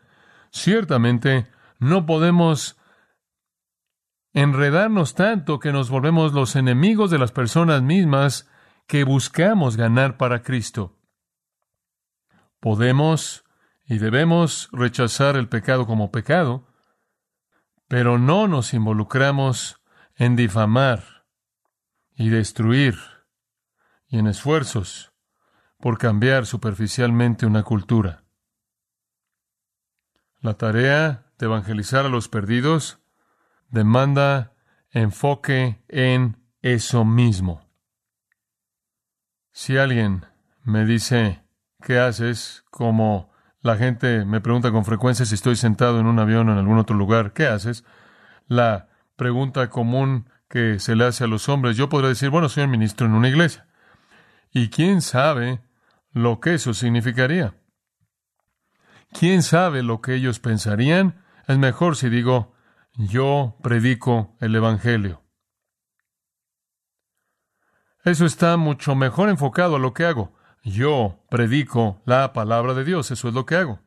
ciertamente, 0.51 1.47
no 1.79 2.07
podemos 2.07 2.77
enredarnos 4.35 5.15
tanto 5.15 5.59
que 5.59 5.73
nos 5.73 5.89
volvemos 5.89 6.33
los 6.33 6.57
enemigos 6.57 7.11
de 7.11 7.19
las 7.19 7.33
personas 7.33 7.83
mismas 7.83 8.49
que 8.87 9.05
buscamos 9.05 9.77
ganar 9.77 10.17
para 10.19 10.43
Cristo. 10.43 10.99
Podemos 12.61 13.46
y 13.87 13.99
debemos 13.99 14.69
rechazar 14.73 15.37
el 15.37 15.49
pecado 15.49 15.87
como 15.87 16.11
pecado, 16.11 16.67
pero 17.89 18.19
no 18.19 18.49
nos 18.49 18.75
involucramos 18.75 19.81
en 20.17 20.35
difamar 20.35 21.27
y 22.17 22.31
destruir 22.31 22.99
y 24.09 24.19
en 24.19 24.27
esfuerzos 24.27 25.13
por 25.79 25.99
cambiar 25.99 26.47
superficialmente 26.47 27.47
una 27.47 27.63
cultura. 27.63 28.25
La 30.41 30.55
tarea 30.55 31.27
de 31.39 31.47
evangelizar 31.47 32.07
a 32.07 32.09
los 32.09 32.29
perdidos 32.29 32.99
demanda 33.69 34.55
enfoque 34.91 35.83
en 35.89 36.37
eso 36.63 37.05
mismo. 37.05 37.69
Si 39.53 39.77
alguien 39.77 40.27
me 40.63 40.85
dice, 40.85 41.45
¿qué 41.83 41.99
haces? 41.99 42.65
Como 42.71 43.31
la 43.67 43.77
gente 43.77 44.25
me 44.25 44.41
pregunta 44.41 44.71
con 44.71 44.85
frecuencia 44.85 45.27
si 45.27 45.35
estoy 45.35 45.57
sentado 45.57 45.99
en 46.01 46.07
un 46.07 46.19
avión 46.19 46.49
o 46.49 46.53
en 46.53 46.59
algún 46.59 46.79
otro 46.79 46.97
lugar, 46.97 47.33
¿qué 47.33 47.47
haces? 47.47 47.85
La 48.47 48.89
pregunta 49.17 49.69
común 49.69 50.31
que 50.49 50.79
se 50.79 50.95
le 50.95 51.05
hace 51.05 51.25
a 51.25 51.27
los 51.27 51.49
hombres, 51.49 51.77
yo 51.77 51.89
podría 51.89 52.11
decir, 52.11 52.31
bueno, 52.31 52.49
soy 52.49 52.63
un 52.63 52.71
ministro 52.71 53.07
en 53.07 53.15
una 53.15 53.29
iglesia. 53.29 53.67
Y 54.53 54.71
quién 54.71 55.03
sabe 55.03 55.61
lo 56.13 56.39
que 56.41 56.55
eso 56.55 56.73
significaría. 56.75 57.55
¿Quién 59.13 59.43
sabe 59.43 59.83
lo 59.83 60.01
que 60.01 60.15
ellos 60.15 60.39
pensarían? 60.39 61.25
Es 61.49 61.59
mejor 61.59 61.97
si 61.97 62.09
digo, 62.09 62.55
yo 62.95 63.57
predico 63.63 64.37
el 64.41 64.55
Evangelio. 64.55 65.23
Eso 68.05 68.25
está 68.25 68.57
mucho 68.57 68.95
mejor 68.95 69.29
enfocado 69.29 69.77
a 69.77 69.79
lo 69.81 69.93
que 69.93 70.05
hago. 70.05 70.36
Yo 70.67 71.21
predico 71.31 72.03
la 72.07 72.33
palabra 72.33 72.75
de 72.75 72.83
Dios, 72.83 73.13
eso 73.13 73.29
es 73.29 73.35
lo 73.35 73.47
que 73.47 73.55
hago. 73.55 73.79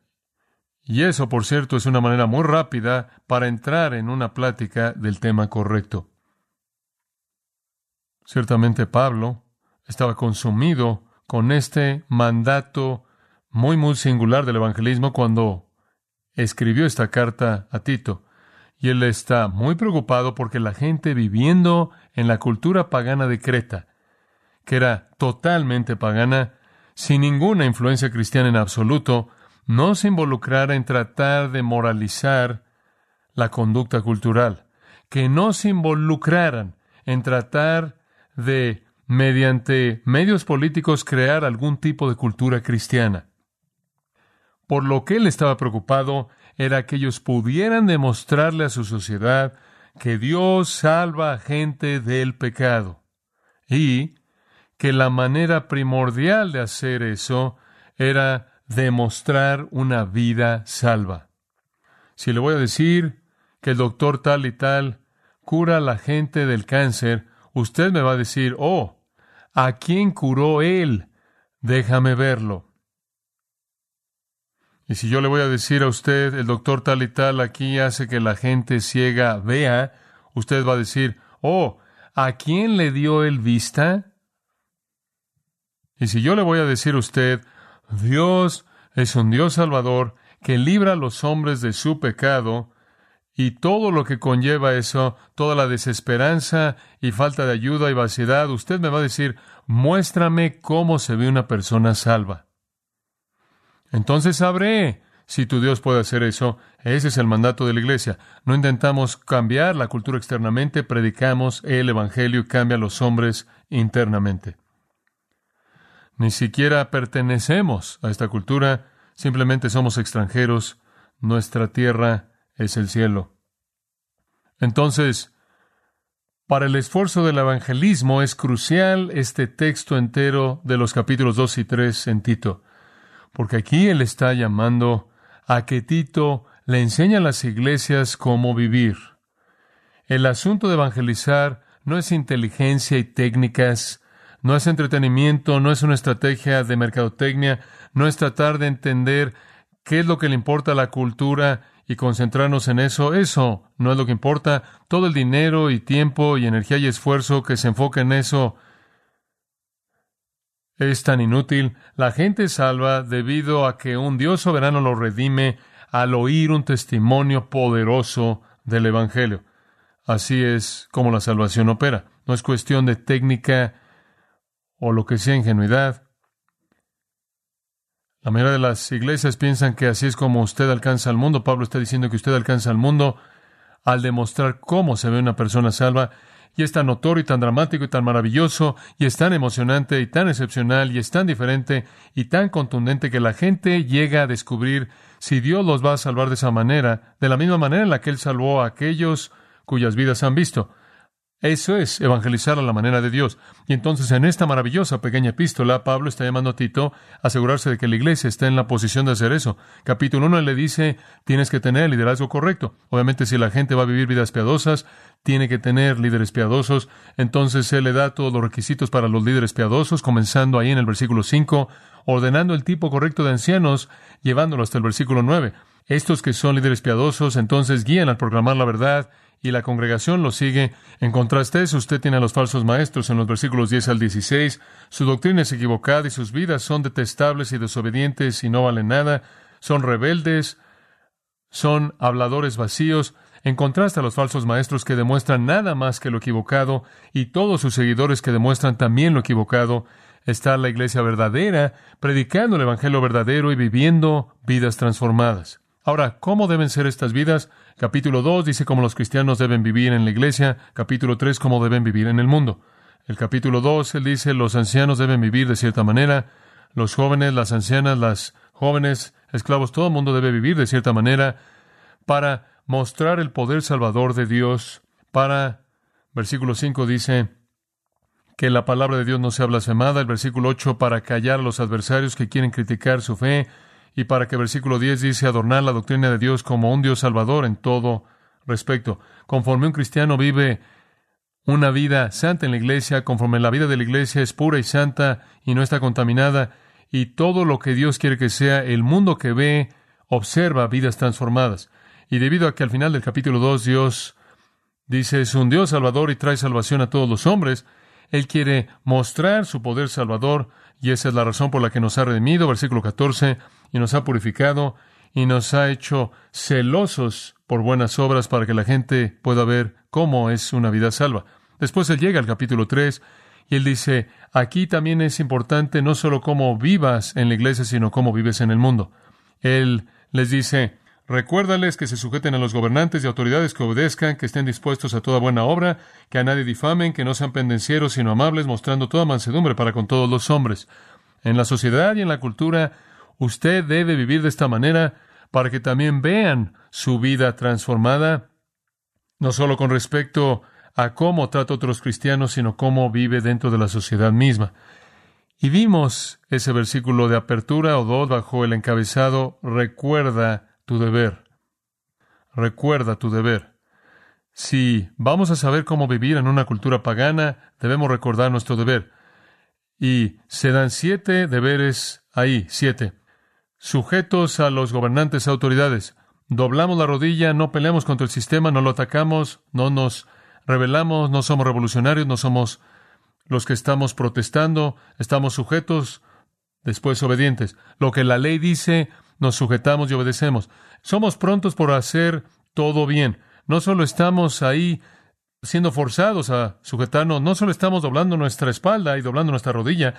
Y 0.82 1.02
eso, 1.02 1.28
por 1.28 1.44
cierto, 1.44 1.76
es 1.76 1.84
una 1.84 2.00
manera 2.00 2.24
muy 2.24 2.42
rápida 2.42 3.22
para 3.26 3.48
entrar 3.48 3.92
en 3.92 4.08
una 4.08 4.32
plática 4.32 4.92
del 4.92 5.20
tema 5.20 5.50
correcto. 5.50 6.08
Ciertamente 8.24 8.86
Pablo 8.86 9.44
estaba 9.86 10.16
consumido 10.16 11.04
con 11.26 11.52
este 11.52 12.02
mandato 12.08 13.04
muy, 13.50 13.76
muy 13.76 13.94
singular 13.94 14.46
del 14.46 14.56
evangelismo 14.56 15.12
cuando 15.12 15.68
escribió 16.32 16.86
esta 16.86 17.10
carta 17.10 17.68
a 17.70 17.80
Tito. 17.80 18.24
Y 18.78 18.88
él 18.88 19.02
está 19.02 19.48
muy 19.48 19.74
preocupado 19.74 20.34
porque 20.34 20.58
la 20.60 20.72
gente 20.72 21.12
viviendo 21.12 21.90
en 22.14 22.26
la 22.26 22.38
cultura 22.38 22.88
pagana 22.88 23.26
de 23.26 23.38
Creta, 23.38 23.88
que 24.64 24.76
era 24.76 25.10
totalmente 25.18 25.94
pagana, 25.94 26.54
sin 27.00 27.22
ninguna 27.22 27.64
influencia 27.64 28.10
cristiana 28.10 28.50
en 28.50 28.56
absoluto, 28.56 29.30
no 29.64 29.94
se 29.94 30.08
involucrara 30.08 30.74
en 30.74 30.84
tratar 30.84 31.50
de 31.50 31.62
moralizar 31.62 32.62
la 33.32 33.50
conducta 33.50 34.02
cultural, 34.02 34.66
que 35.08 35.30
no 35.30 35.54
se 35.54 35.70
involucraran 35.70 36.76
en 37.06 37.22
tratar 37.22 37.96
de, 38.36 38.84
mediante 39.06 40.02
medios 40.04 40.44
políticos, 40.44 41.02
crear 41.02 41.46
algún 41.46 41.78
tipo 41.78 42.06
de 42.06 42.16
cultura 42.16 42.62
cristiana. 42.62 43.30
Por 44.66 44.84
lo 44.84 45.06
que 45.06 45.16
él 45.16 45.26
estaba 45.26 45.56
preocupado 45.56 46.28
era 46.56 46.84
que 46.84 46.96
ellos 46.96 47.18
pudieran 47.18 47.86
demostrarle 47.86 48.66
a 48.66 48.68
su 48.68 48.84
sociedad 48.84 49.54
que 49.98 50.18
Dios 50.18 50.68
salva 50.68 51.32
a 51.32 51.38
gente 51.38 51.98
del 52.00 52.36
pecado 52.36 53.02
y 53.70 54.19
que 54.80 54.94
la 54.94 55.10
manera 55.10 55.68
primordial 55.68 56.52
de 56.52 56.60
hacer 56.60 57.02
eso 57.02 57.58
era 57.96 58.62
demostrar 58.66 59.68
una 59.70 60.06
vida 60.06 60.62
salva. 60.64 61.28
Si 62.14 62.32
le 62.32 62.40
voy 62.40 62.54
a 62.54 62.58
decir 62.58 63.22
que 63.60 63.72
el 63.72 63.76
doctor 63.76 64.22
tal 64.22 64.46
y 64.46 64.52
tal 64.52 65.04
cura 65.42 65.76
a 65.76 65.80
la 65.80 65.98
gente 65.98 66.46
del 66.46 66.64
cáncer, 66.64 67.26
usted 67.52 67.92
me 67.92 68.00
va 68.00 68.12
a 68.12 68.16
decir, 68.16 68.56
oh, 68.58 69.04
¿a 69.52 69.76
quién 69.76 70.12
curó 70.12 70.62
él? 70.62 71.10
Déjame 71.60 72.14
verlo. 72.14 72.72
Y 74.88 74.94
si 74.94 75.10
yo 75.10 75.20
le 75.20 75.28
voy 75.28 75.42
a 75.42 75.48
decir 75.48 75.82
a 75.82 75.88
usted, 75.88 76.32
el 76.32 76.46
doctor 76.46 76.80
tal 76.80 77.02
y 77.02 77.08
tal 77.08 77.40
aquí 77.40 77.78
hace 77.78 78.08
que 78.08 78.18
la 78.18 78.34
gente 78.34 78.80
ciega 78.80 79.36
vea, 79.40 79.92
usted 80.32 80.64
va 80.64 80.72
a 80.72 80.78
decir, 80.78 81.20
oh, 81.42 81.80
¿a 82.14 82.32
quién 82.38 82.78
le 82.78 82.92
dio 82.92 83.24
él 83.24 83.40
vista? 83.40 84.09
Y 86.00 86.08
si 86.08 86.22
yo 86.22 86.34
le 86.34 86.42
voy 86.42 86.58
a 86.58 86.64
decir 86.64 86.94
a 86.94 86.98
usted, 86.98 87.42
Dios 87.90 88.64
es 88.94 89.14
un 89.14 89.30
Dios 89.30 89.54
salvador 89.54 90.14
que 90.42 90.56
libra 90.56 90.94
a 90.94 90.96
los 90.96 91.22
hombres 91.24 91.60
de 91.60 91.74
su 91.74 92.00
pecado 92.00 92.72
y 93.34 93.52
todo 93.52 93.90
lo 93.90 94.04
que 94.04 94.18
conlleva 94.18 94.74
eso, 94.74 95.16
toda 95.34 95.54
la 95.54 95.68
desesperanza 95.68 96.76
y 97.00 97.12
falta 97.12 97.44
de 97.44 97.52
ayuda 97.52 97.90
y 97.90 97.94
vaciedad, 97.94 98.48
usted 98.48 98.80
me 98.80 98.88
va 98.88 98.98
a 98.98 99.02
decir, 99.02 99.36
muéstrame 99.66 100.60
cómo 100.60 100.98
se 100.98 101.16
ve 101.16 101.28
una 101.28 101.46
persona 101.46 101.94
salva. 101.94 102.46
Entonces 103.92 104.36
sabré 104.36 105.02
si 105.26 105.44
tu 105.44 105.60
Dios 105.60 105.80
puede 105.80 106.00
hacer 106.00 106.22
eso. 106.22 106.56
Ese 106.82 107.08
es 107.08 107.18
el 107.18 107.26
mandato 107.26 107.66
de 107.66 107.74
la 107.74 107.80
iglesia. 107.80 108.18
No 108.44 108.54
intentamos 108.54 109.18
cambiar 109.18 109.76
la 109.76 109.88
cultura 109.88 110.16
externamente, 110.16 110.82
predicamos 110.82 111.62
el 111.64 111.90
Evangelio 111.90 112.40
y 112.40 112.46
cambia 112.46 112.76
a 112.76 112.80
los 112.80 113.02
hombres 113.02 113.46
internamente. 113.68 114.56
Ni 116.20 116.30
siquiera 116.30 116.90
pertenecemos 116.90 117.98
a 118.02 118.10
esta 118.10 118.28
cultura, 118.28 118.92
simplemente 119.14 119.70
somos 119.70 119.96
extranjeros, 119.96 120.78
nuestra 121.18 121.68
tierra 121.68 122.28
es 122.56 122.76
el 122.76 122.90
cielo. 122.90 123.38
Entonces, 124.58 125.34
para 126.46 126.66
el 126.66 126.76
esfuerzo 126.76 127.24
del 127.24 127.38
evangelismo 127.38 128.20
es 128.20 128.34
crucial 128.34 129.10
este 129.14 129.46
texto 129.46 129.96
entero 129.96 130.60
de 130.62 130.76
los 130.76 130.92
capítulos 130.92 131.36
2 131.36 131.56
y 131.56 131.64
3 131.64 132.06
en 132.08 132.20
Tito, 132.20 132.64
porque 133.32 133.56
aquí 133.56 133.88
él 133.88 134.02
está 134.02 134.34
llamando 134.34 135.08
a 135.46 135.64
que 135.64 135.80
Tito 135.80 136.44
le 136.66 136.82
enseñe 136.82 137.16
a 137.16 137.20
las 137.20 137.44
iglesias 137.44 138.18
cómo 138.18 138.54
vivir. 138.54 138.98
El 140.04 140.26
asunto 140.26 140.68
de 140.68 140.74
evangelizar 140.74 141.64
no 141.84 141.96
es 141.96 142.12
inteligencia 142.12 142.98
y 142.98 143.04
técnicas 143.04 144.02
no 144.42 144.56
es 144.56 144.66
entretenimiento, 144.66 145.60
no 145.60 145.70
es 145.70 145.82
una 145.82 145.94
estrategia 145.94 146.64
de 146.64 146.76
mercadotecnia, 146.76 147.60
no 147.92 148.06
es 148.06 148.16
tratar 148.16 148.58
de 148.58 148.66
entender 148.66 149.34
qué 149.84 150.00
es 150.00 150.06
lo 150.06 150.18
que 150.18 150.28
le 150.28 150.34
importa 150.34 150.72
a 150.72 150.74
la 150.74 150.90
cultura 150.90 151.62
y 151.86 151.96
concentrarnos 151.96 152.68
en 152.68 152.78
eso. 152.78 153.14
Eso 153.14 153.64
no 153.76 153.90
es 153.90 153.98
lo 153.98 154.06
que 154.06 154.12
importa. 154.12 154.62
Todo 154.88 155.06
el 155.06 155.12
dinero 155.12 155.70
y 155.70 155.80
tiempo 155.80 156.38
y 156.38 156.46
energía 156.46 156.78
y 156.78 156.86
esfuerzo 156.86 157.42
que 157.42 157.56
se 157.56 157.68
enfoca 157.68 158.00
en 158.00 158.12
eso 158.12 158.56
es 160.76 161.02
tan 161.02 161.20
inútil. 161.20 161.76
La 161.96 162.12
gente 162.12 162.48
salva 162.48 163.02
debido 163.02 163.66
a 163.66 163.76
que 163.76 163.96
un 163.96 164.18
Dios 164.18 164.40
soberano 164.40 164.80
lo 164.80 164.94
redime 164.94 165.58
al 165.90 166.14
oír 166.14 166.52
un 166.52 166.64
testimonio 166.64 167.50
poderoso 167.50 168.42
del 168.64 168.86
Evangelio. 168.86 169.44
Así 170.06 170.42
es 170.42 170.88
como 170.92 171.10
la 171.10 171.20
salvación 171.20 171.68
opera. 171.68 172.06
No 172.26 172.34
es 172.34 172.42
cuestión 172.42 172.86
de 172.86 172.96
técnica 172.96 173.74
o 174.80 174.92
lo 174.92 175.06
que 175.06 175.18
sea 175.18 175.36
ingenuidad. 175.36 176.02
La 178.22 178.30
mayoría 178.30 178.52
de 178.52 178.58
las 178.58 178.90
iglesias 178.92 179.36
piensan 179.36 179.74
que 179.74 179.86
así 179.86 180.06
es 180.06 180.16
como 180.16 180.42
usted 180.42 180.68
alcanza 180.68 181.10
al 181.10 181.16
mundo. 181.16 181.44
Pablo 181.44 181.64
está 181.64 181.78
diciendo 181.78 182.10
que 182.10 182.16
usted 182.16 182.34
alcanza 182.34 182.70
al 182.70 182.76
mundo 182.76 183.16
al 183.84 184.02
demostrar 184.02 184.60
cómo 184.60 184.96
se 184.96 185.08
ve 185.10 185.18
una 185.18 185.36
persona 185.36 185.70
salva. 185.70 186.10
Y 186.56 186.64
es 186.64 186.72
tan 186.72 186.86
notorio 186.86 187.22
y 187.22 187.24
tan 187.24 187.40
dramático 187.40 187.84
y 187.84 187.88
tan 187.88 188.02
maravilloso, 188.02 188.74
y 188.98 189.06
es 189.06 189.16
tan 189.16 189.32
emocionante 189.32 190.00
y 190.00 190.08
tan 190.08 190.28
excepcional, 190.28 190.90
y 190.90 190.98
es 190.98 191.10
tan 191.10 191.28
diferente 191.28 191.84
y 192.12 192.24
tan 192.24 192.48
contundente 192.48 193.10
que 193.10 193.20
la 193.20 193.34
gente 193.34 193.84
llega 193.84 194.22
a 194.22 194.26
descubrir 194.26 194.88
si 195.20 195.40
Dios 195.40 195.64
los 195.64 195.84
va 195.84 195.92
a 195.92 195.98
salvar 195.98 196.28
de 196.28 196.34
esa 196.34 196.50
manera, 196.50 197.14
de 197.20 197.28
la 197.28 197.36
misma 197.36 197.56
manera 197.56 197.84
en 197.84 197.90
la 197.90 198.00
que 198.00 198.10
Él 198.10 198.18
salvó 198.18 198.60
a 198.60 198.66
aquellos 198.66 199.30
cuyas 199.64 199.94
vidas 199.94 200.24
han 200.24 200.34
visto. 200.34 200.74
Eso 201.42 201.78
es 201.78 202.02
evangelizar 202.02 202.58
a 202.58 202.62
la 202.62 202.74
manera 202.74 203.00
de 203.00 203.08
Dios. 203.08 203.38
Y 203.66 203.72
entonces 203.72 204.10
en 204.10 204.26
esta 204.26 204.46
maravillosa 204.46 205.00
pequeña 205.00 205.30
epístola, 205.30 205.84
Pablo 205.84 206.10
está 206.10 206.24
llamando 206.24 206.50
a 206.50 206.56
Tito 206.56 206.92
a 207.22 207.28
asegurarse 207.28 207.70
de 207.70 207.78
que 207.78 207.88
la 207.88 207.96
iglesia 207.96 208.28
está 208.28 208.46
en 208.46 208.56
la 208.56 208.66
posición 208.66 209.06
de 209.06 209.12
hacer 209.12 209.32
eso. 209.32 209.56
Capítulo 209.82 210.26
1 210.26 210.42
le 210.42 210.54
dice, 210.54 210.98
tienes 211.24 211.48
que 211.48 211.58
tener 211.58 211.84
el 211.84 211.92
liderazgo 211.92 212.28
correcto. 212.28 212.74
Obviamente 212.90 213.24
si 213.24 213.38
la 213.38 213.50
gente 213.50 213.74
va 213.74 213.84
a 213.84 213.86
vivir 213.86 214.06
vidas 214.06 214.32
piadosas, 214.32 214.84
tiene 215.22 215.48
que 215.48 215.58
tener 215.58 215.98
líderes 215.98 216.30
piadosos. 216.30 216.90
Entonces 217.16 217.72
él 217.72 217.84
le 217.84 217.94
da 217.94 218.14
todos 218.14 218.34
los 218.34 218.42
requisitos 218.42 218.90
para 218.90 219.08
los 219.08 219.24
líderes 219.24 219.54
piadosos, 219.54 220.02
comenzando 220.02 220.58
ahí 220.58 220.70
en 220.70 220.78
el 220.78 220.84
versículo 220.84 221.22
5, 221.22 221.68
ordenando 222.04 222.52
el 222.52 222.64
tipo 222.64 222.90
correcto 222.90 223.24
de 223.24 223.30
ancianos, 223.30 223.88
llevándolo 224.20 224.62
hasta 224.62 224.76
el 224.76 224.84
versículo 224.84 225.22
9. 225.22 225.54
Estos 225.86 226.20
que 226.20 226.34
son 226.34 226.54
líderes 226.54 226.82
piadosos 226.82 227.36
entonces 227.36 227.84
guían 227.84 228.10
al 228.10 228.18
proclamar 228.18 228.56
la 228.56 228.66
verdad 228.66 229.08
y 229.42 229.50
la 229.50 229.62
congregación 229.62 230.22
lo 230.22 230.32
sigue. 230.32 230.72
En 231.00 231.12
contraste 231.12 231.62
eso, 231.62 231.78
usted 231.78 232.00
tiene 232.00 232.18
a 232.18 232.20
los 232.20 232.32
falsos 232.32 232.64
maestros 232.64 233.10
en 233.10 233.16
los 233.16 233.26
versículos 233.26 233.70
10 233.70 233.88
al 233.88 233.98
16. 233.98 234.60
Su 234.90 235.04
doctrina 235.04 235.42
es 235.42 235.52
equivocada 235.52 236.06
y 236.06 236.10
sus 236.10 236.32
vidas 236.32 236.62
son 236.62 236.82
detestables 236.82 237.52
y 237.52 237.58
desobedientes 237.58 238.44
y 238.44 238.50
no 238.50 238.64
valen 238.64 238.88
nada. 238.88 239.22
Son 239.60 239.82
rebeldes, 239.82 240.58
son 241.50 241.94
habladores 241.98 242.56
vacíos. 242.56 243.14
En 243.42 243.56
contraste 243.56 244.00
a 244.00 244.02
los 244.02 244.14
falsos 244.14 244.44
maestros 244.44 244.84
que 244.84 244.96
demuestran 244.96 245.46
nada 245.46 245.74
más 245.74 246.00
que 246.00 246.10
lo 246.10 246.18
equivocado 246.18 246.84
y 247.14 247.26
todos 247.26 247.62
sus 247.62 247.74
seguidores 247.74 248.20
que 248.20 248.32
demuestran 248.32 248.76
también 248.76 249.14
lo 249.14 249.20
equivocado, 249.20 249.86
está 250.26 250.58
la 250.58 250.68
iglesia 250.68 251.00
verdadera, 251.00 251.72
predicando 251.98 252.56
el 252.56 252.62
Evangelio 252.62 253.00
verdadero 253.00 253.50
y 253.50 253.56
viviendo 253.56 254.36
vidas 254.46 254.76
transformadas. 254.76 255.60
Ahora, 255.82 256.18
¿cómo 256.20 256.46
deben 256.46 256.68
ser 256.68 256.86
estas 256.86 257.14
vidas? 257.14 257.48
Capítulo 257.80 258.20
2 258.20 258.44
dice 258.44 258.66
cómo 258.66 258.82
los 258.82 258.94
cristianos 258.94 259.38
deben 259.38 259.62
vivir 259.62 259.94
en 259.94 260.04
la 260.04 260.10
iglesia. 260.10 260.58
Capítulo 260.74 261.16
3 261.16 261.38
cómo 261.38 261.64
deben 261.64 261.82
vivir 261.82 262.08
en 262.08 262.20
el 262.20 262.26
mundo. 262.26 262.60
El 263.06 263.16
capítulo 263.16 263.62
2 263.62 263.94
él 263.94 264.04
dice 264.04 264.34
los 264.34 264.54
ancianos 264.54 264.98
deben 264.98 265.22
vivir 265.22 265.48
de 265.48 265.56
cierta 265.56 265.82
manera. 265.82 266.26
Los 266.74 266.94
jóvenes, 266.94 267.32
las 267.32 267.52
ancianas, 267.52 267.96
las 267.96 268.34
jóvenes, 268.52 269.14
esclavos, 269.32 269.72
todo 269.72 269.86
el 269.86 269.94
mundo 269.94 270.12
debe 270.12 270.30
vivir 270.30 270.58
de 270.58 270.66
cierta 270.66 270.92
manera 270.92 271.36
para 272.04 272.50
mostrar 272.66 273.18
el 273.18 273.30
poder 273.30 273.62
salvador 273.62 274.12
de 274.12 274.26
Dios. 274.26 274.82
Para, 275.10 275.62
versículo 276.12 276.54
5 276.54 276.84
dice 276.84 277.30
que 278.36 278.50
la 278.50 278.66
palabra 278.66 278.98
de 278.98 279.06
Dios 279.06 279.20
no 279.20 279.30
sea 279.30 279.46
blasfemada. 279.46 280.02
El 280.02 280.06
versículo 280.06 280.50
8 280.50 280.76
para 280.76 281.00
callar 281.00 281.40
a 281.40 281.42
los 281.42 281.60
adversarios 281.60 282.14
que 282.14 282.28
quieren 282.28 282.50
criticar 282.50 283.00
su 283.00 283.16
fe 283.16 283.48
y 283.94 284.04
para 284.04 284.28
que 284.28 284.36
versículo 284.36 284.78
10 284.78 285.00
dice 285.00 285.26
adornar 285.26 285.62
la 285.62 285.72
doctrina 285.72 286.10
de 286.10 286.18
Dios 286.18 286.42
como 286.42 286.72
un 286.72 286.82
Dios 286.82 287.00
salvador 287.00 287.44
en 287.44 287.56
todo 287.56 288.04
respecto. 288.46 289.00
Conforme 289.26 289.66
un 289.66 289.72
cristiano 289.72 290.16
vive 290.16 290.60
una 291.44 291.70
vida 291.70 292.10
santa 292.10 292.46
en 292.46 292.52
la 292.52 292.58
iglesia, 292.58 293.04
conforme 293.04 293.40
la 293.40 293.50
vida 293.50 293.66
de 293.66 293.76
la 293.76 293.82
iglesia 293.82 294.22
es 294.22 294.32
pura 294.32 294.58
y 294.58 294.62
santa 294.62 295.22
y 295.44 295.54
no 295.54 295.62
está 295.62 295.80
contaminada, 295.80 296.52
y 296.90 297.06
todo 297.06 297.44
lo 297.44 297.58
que 297.58 297.74
Dios 297.74 297.98
quiere 297.98 298.18
que 298.18 298.28
sea, 298.28 298.64
el 298.64 298.82
mundo 298.82 299.16
que 299.16 299.32
ve 299.32 299.68
observa 300.08 300.66
vidas 300.66 300.96
transformadas. 300.96 301.70
Y 302.08 302.18
debido 302.18 302.48
a 302.48 302.54
que 302.54 302.64
al 302.64 302.70
final 302.70 302.92
del 302.92 303.02
capítulo 303.02 303.38
2 303.38 303.64
Dios 303.64 304.16
dice 304.86 305.20
es 305.20 305.34
un 305.34 305.50
Dios 305.50 305.70
salvador 305.70 306.10
y 306.10 306.16
trae 306.16 306.36
salvación 306.36 306.80
a 306.80 306.90
todos 306.90 307.08
los 307.08 307.26
hombres, 307.26 307.64
Él 308.10 308.26
quiere 308.26 308.68
mostrar 308.82 309.46
su 309.46 309.62
poder 309.62 309.88
salvador, 309.88 310.48
y 310.82 310.90
esa 310.90 311.08
es 311.08 311.14
la 311.14 311.24
razón 311.24 311.50
por 311.50 311.62
la 311.62 311.70
que 311.70 311.80
nos 311.80 311.96
ha 311.98 312.04
redimido, 312.04 312.48
versículo 312.48 312.82
14, 312.82 313.38
y 313.72 313.78
nos 313.78 313.94
ha 313.94 314.04
purificado 314.04 314.76
y 315.12 315.26
nos 315.26 315.54
ha 315.54 315.70
hecho 315.70 316.12
celosos 316.32 317.34
por 317.46 317.62
buenas 317.62 317.98
obras 317.98 318.28
para 318.28 318.46
que 318.46 318.54
la 318.54 318.64
gente 318.64 319.16
pueda 319.22 319.44
ver 319.44 319.74
cómo 319.90 320.30
es 320.30 320.52
una 320.52 320.70
vida 320.70 320.90
salva. 320.90 321.24
Después 321.58 321.90
él 321.90 321.98
llega 321.98 322.20
al 322.20 322.26
capítulo 322.26 322.66
3 322.66 323.02
y 323.48 323.56
él 323.56 323.64
dice, 323.64 324.08
aquí 324.32 324.66
también 324.66 325.02
es 325.02 325.18
importante 325.18 325.82
no 325.82 325.94
solo 325.94 326.20
cómo 326.20 326.56
vivas 326.56 327.16
en 327.16 327.28
la 327.28 327.34
iglesia, 327.34 327.64
sino 327.64 327.90
cómo 327.90 328.12
vives 328.12 328.40
en 328.40 328.50
el 328.52 328.58
mundo. 328.58 328.92
Él 329.40 329.88
les 330.12 330.30
dice, 330.30 330.78
recuérdales 331.08 331.76
que 331.76 331.88
se 331.88 331.96
sujeten 331.96 332.34
a 332.36 332.38
los 332.38 332.54
gobernantes 332.54 333.02
y 333.02 333.08
autoridades 333.08 333.52
que 333.52 333.64
obedezcan, 333.64 334.16
que 334.16 334.26
estén 334.26 334.46
dispuestos 334.46 334.94
a 334.94 335.00
toda 335.00 335.18
buena 335.18 335.42
obra, 335.42 335.78
que 336.08 336.18
a 336.18 336.24
nadie 336.24 336.44
difamen, 336.44 336.92
que 336.92 337.04
no 337.04 337.14
sean 337.14 337.32
pendencieros, 337.32 337.94
sino 337.94 338.12
amables, 338.12 338.46
mostrando 338.46 338.88
toda 338.88 339.04
mansedumbre 339.04 339.56
para 339.56 339.72
con 339.72 339.88
todos 339.88 340.08
los 340.08 340.30
hombres. 340.30 340.68
En 341.24 341.36
la 341.36 341.44
sociedad 341.44 341.96
y 341.96 342.02
en 342.02 342.08
la 342.08 342.20
cultura 342.20 342.72
Usted 343.20 343.64
debe 343.64 343.96
vivir 343.96 344.22
de 344.22 344.30
esta 344.30 344.48
manera 344.48 344.94
para 345.30 345.50
que 345.50 345.60
también 345.60 346.00
vean 346.00 346.54
su 346.70 346.98
vida 346.98 347.36
transformada, 347.36 348.30
no 349.18 349.30
solo 349.30 349.58
con 349.58 349.68
respecto 349.68 350.40
a 350.74 350.94
cómo 350.94 351.28
trata 351.28 351.52
a 351.52 351.56
otros 351.56 351.82
cristianos, 351.82 352.32
sino 352.32 352.56
cómo 352.56 352.90
vive 352.90 353.20
dentro 353.20 353.50
de 353.50 353.58
la 353.58 353.68
sociedad 353.68 354.10
misma. 354.10 354.54
Y 355.38 355.50
vimos 355.50 356.18
ese 356.30 356.52
versículo 356.52 357.08
de 357.08 357.16
apertura 357.16 357.78
o 357.78 357.84
dos 357.84 358.08
bajo 358.08 358.42
el 358.42 358.54
encabezado 358.54 359.38
Recuerda 359.42 360.56
tu 360.64 360.78
deber. 360.78 361.24
Recuerda 362.34 362.96
tu 362.96 363.10
deber. 363.10 363.54
Si 364.32 364.88
vamos 364.96 365.30
a 365.30 365.36
saber 365.36 365.66
cómo 365.66 365.88
vivir 365.88 366.16
en 366.16 366.26
una 366.26 366.46
cultura 366.46 366.82
pagana, 366.82 367.52
debemos 367.60 367.90
recordar 367.90 368.30
nuestro 368.30 368.56
deber. 368.56 368.90
Y 369.78 370.20
se 370.26 370.52
dan 370.52 370.70
siete 370.70 371.26
deberes 371.26 372.02
ahí, 372.14 372.46
siete 372.48 372.99
sujetos 373.60 374.40
a 374.40 374.48
los 374.48 374.72
gobernantes 374.72 375.26
e 375.26 375.30
autoridades. 375.30 375.94
Doblamos 376.28 376.78
la 376.78 376.86
rodilla, 376.86 377.34
no 377.34 377.52
peleamos 377.52 377.84
contra 377.84 378.06
el 378.06 378.10
sistema, 378.10 378.50
no 378.50 378.62
lo 378.62 378.70
atacamos, 378.70 379.40
no 379.52 379.68
nos 379.68 380.08
rebelamos, 380.46 381.10
no 381.10 381.22
somos 381.22 381.46
revolucionarios, 381.46 382.06
no 382.06 382.16
somos 382.16 382.60
los 383.26 383.44
que 383.44 383.52
estamos 383.52 383.94
protestando, 383.94 384.76
estamos 384.98 385.34
sujetos, 385.34 386.02
después 386.64 387.02
obedientes. 387.02 387.56
Lo 387.78 387.92
que 387.92 388.02
la 388.02 388.16
ley 388.16 388.38
dice, 388.38 388.88
nos 389.18 389.36
sujetamos 389.36 389.90
y 389.90 389.94
obedecemos. 389.94 390.48
Somos 390.82 391.18
prontos 391.18 391.54
por 391.54 391.70
hacer 391.70 392.24
todo 392.54 392.86
bien. 392.86 393.18
No 393.46 393.60
solo 393.60 393.84
estamos 393.84 394.42
ahí 394.42 394.80
siendo 395.42 395.70
forzados 395.70 396.30
a 396.30 396.56
sujetarnos, 396.62 397.20
no 397.20 397.34
solo 397.34 397.50
estamos 397.50 397.82
doblando 397.82 398.16
nuestra 398.16 398.50
espalda 398.50 398.96
y 398.96 399.02
doblando 399.02 399.32
nuestra 399.32 399.52
rodilla, 399.52 399.94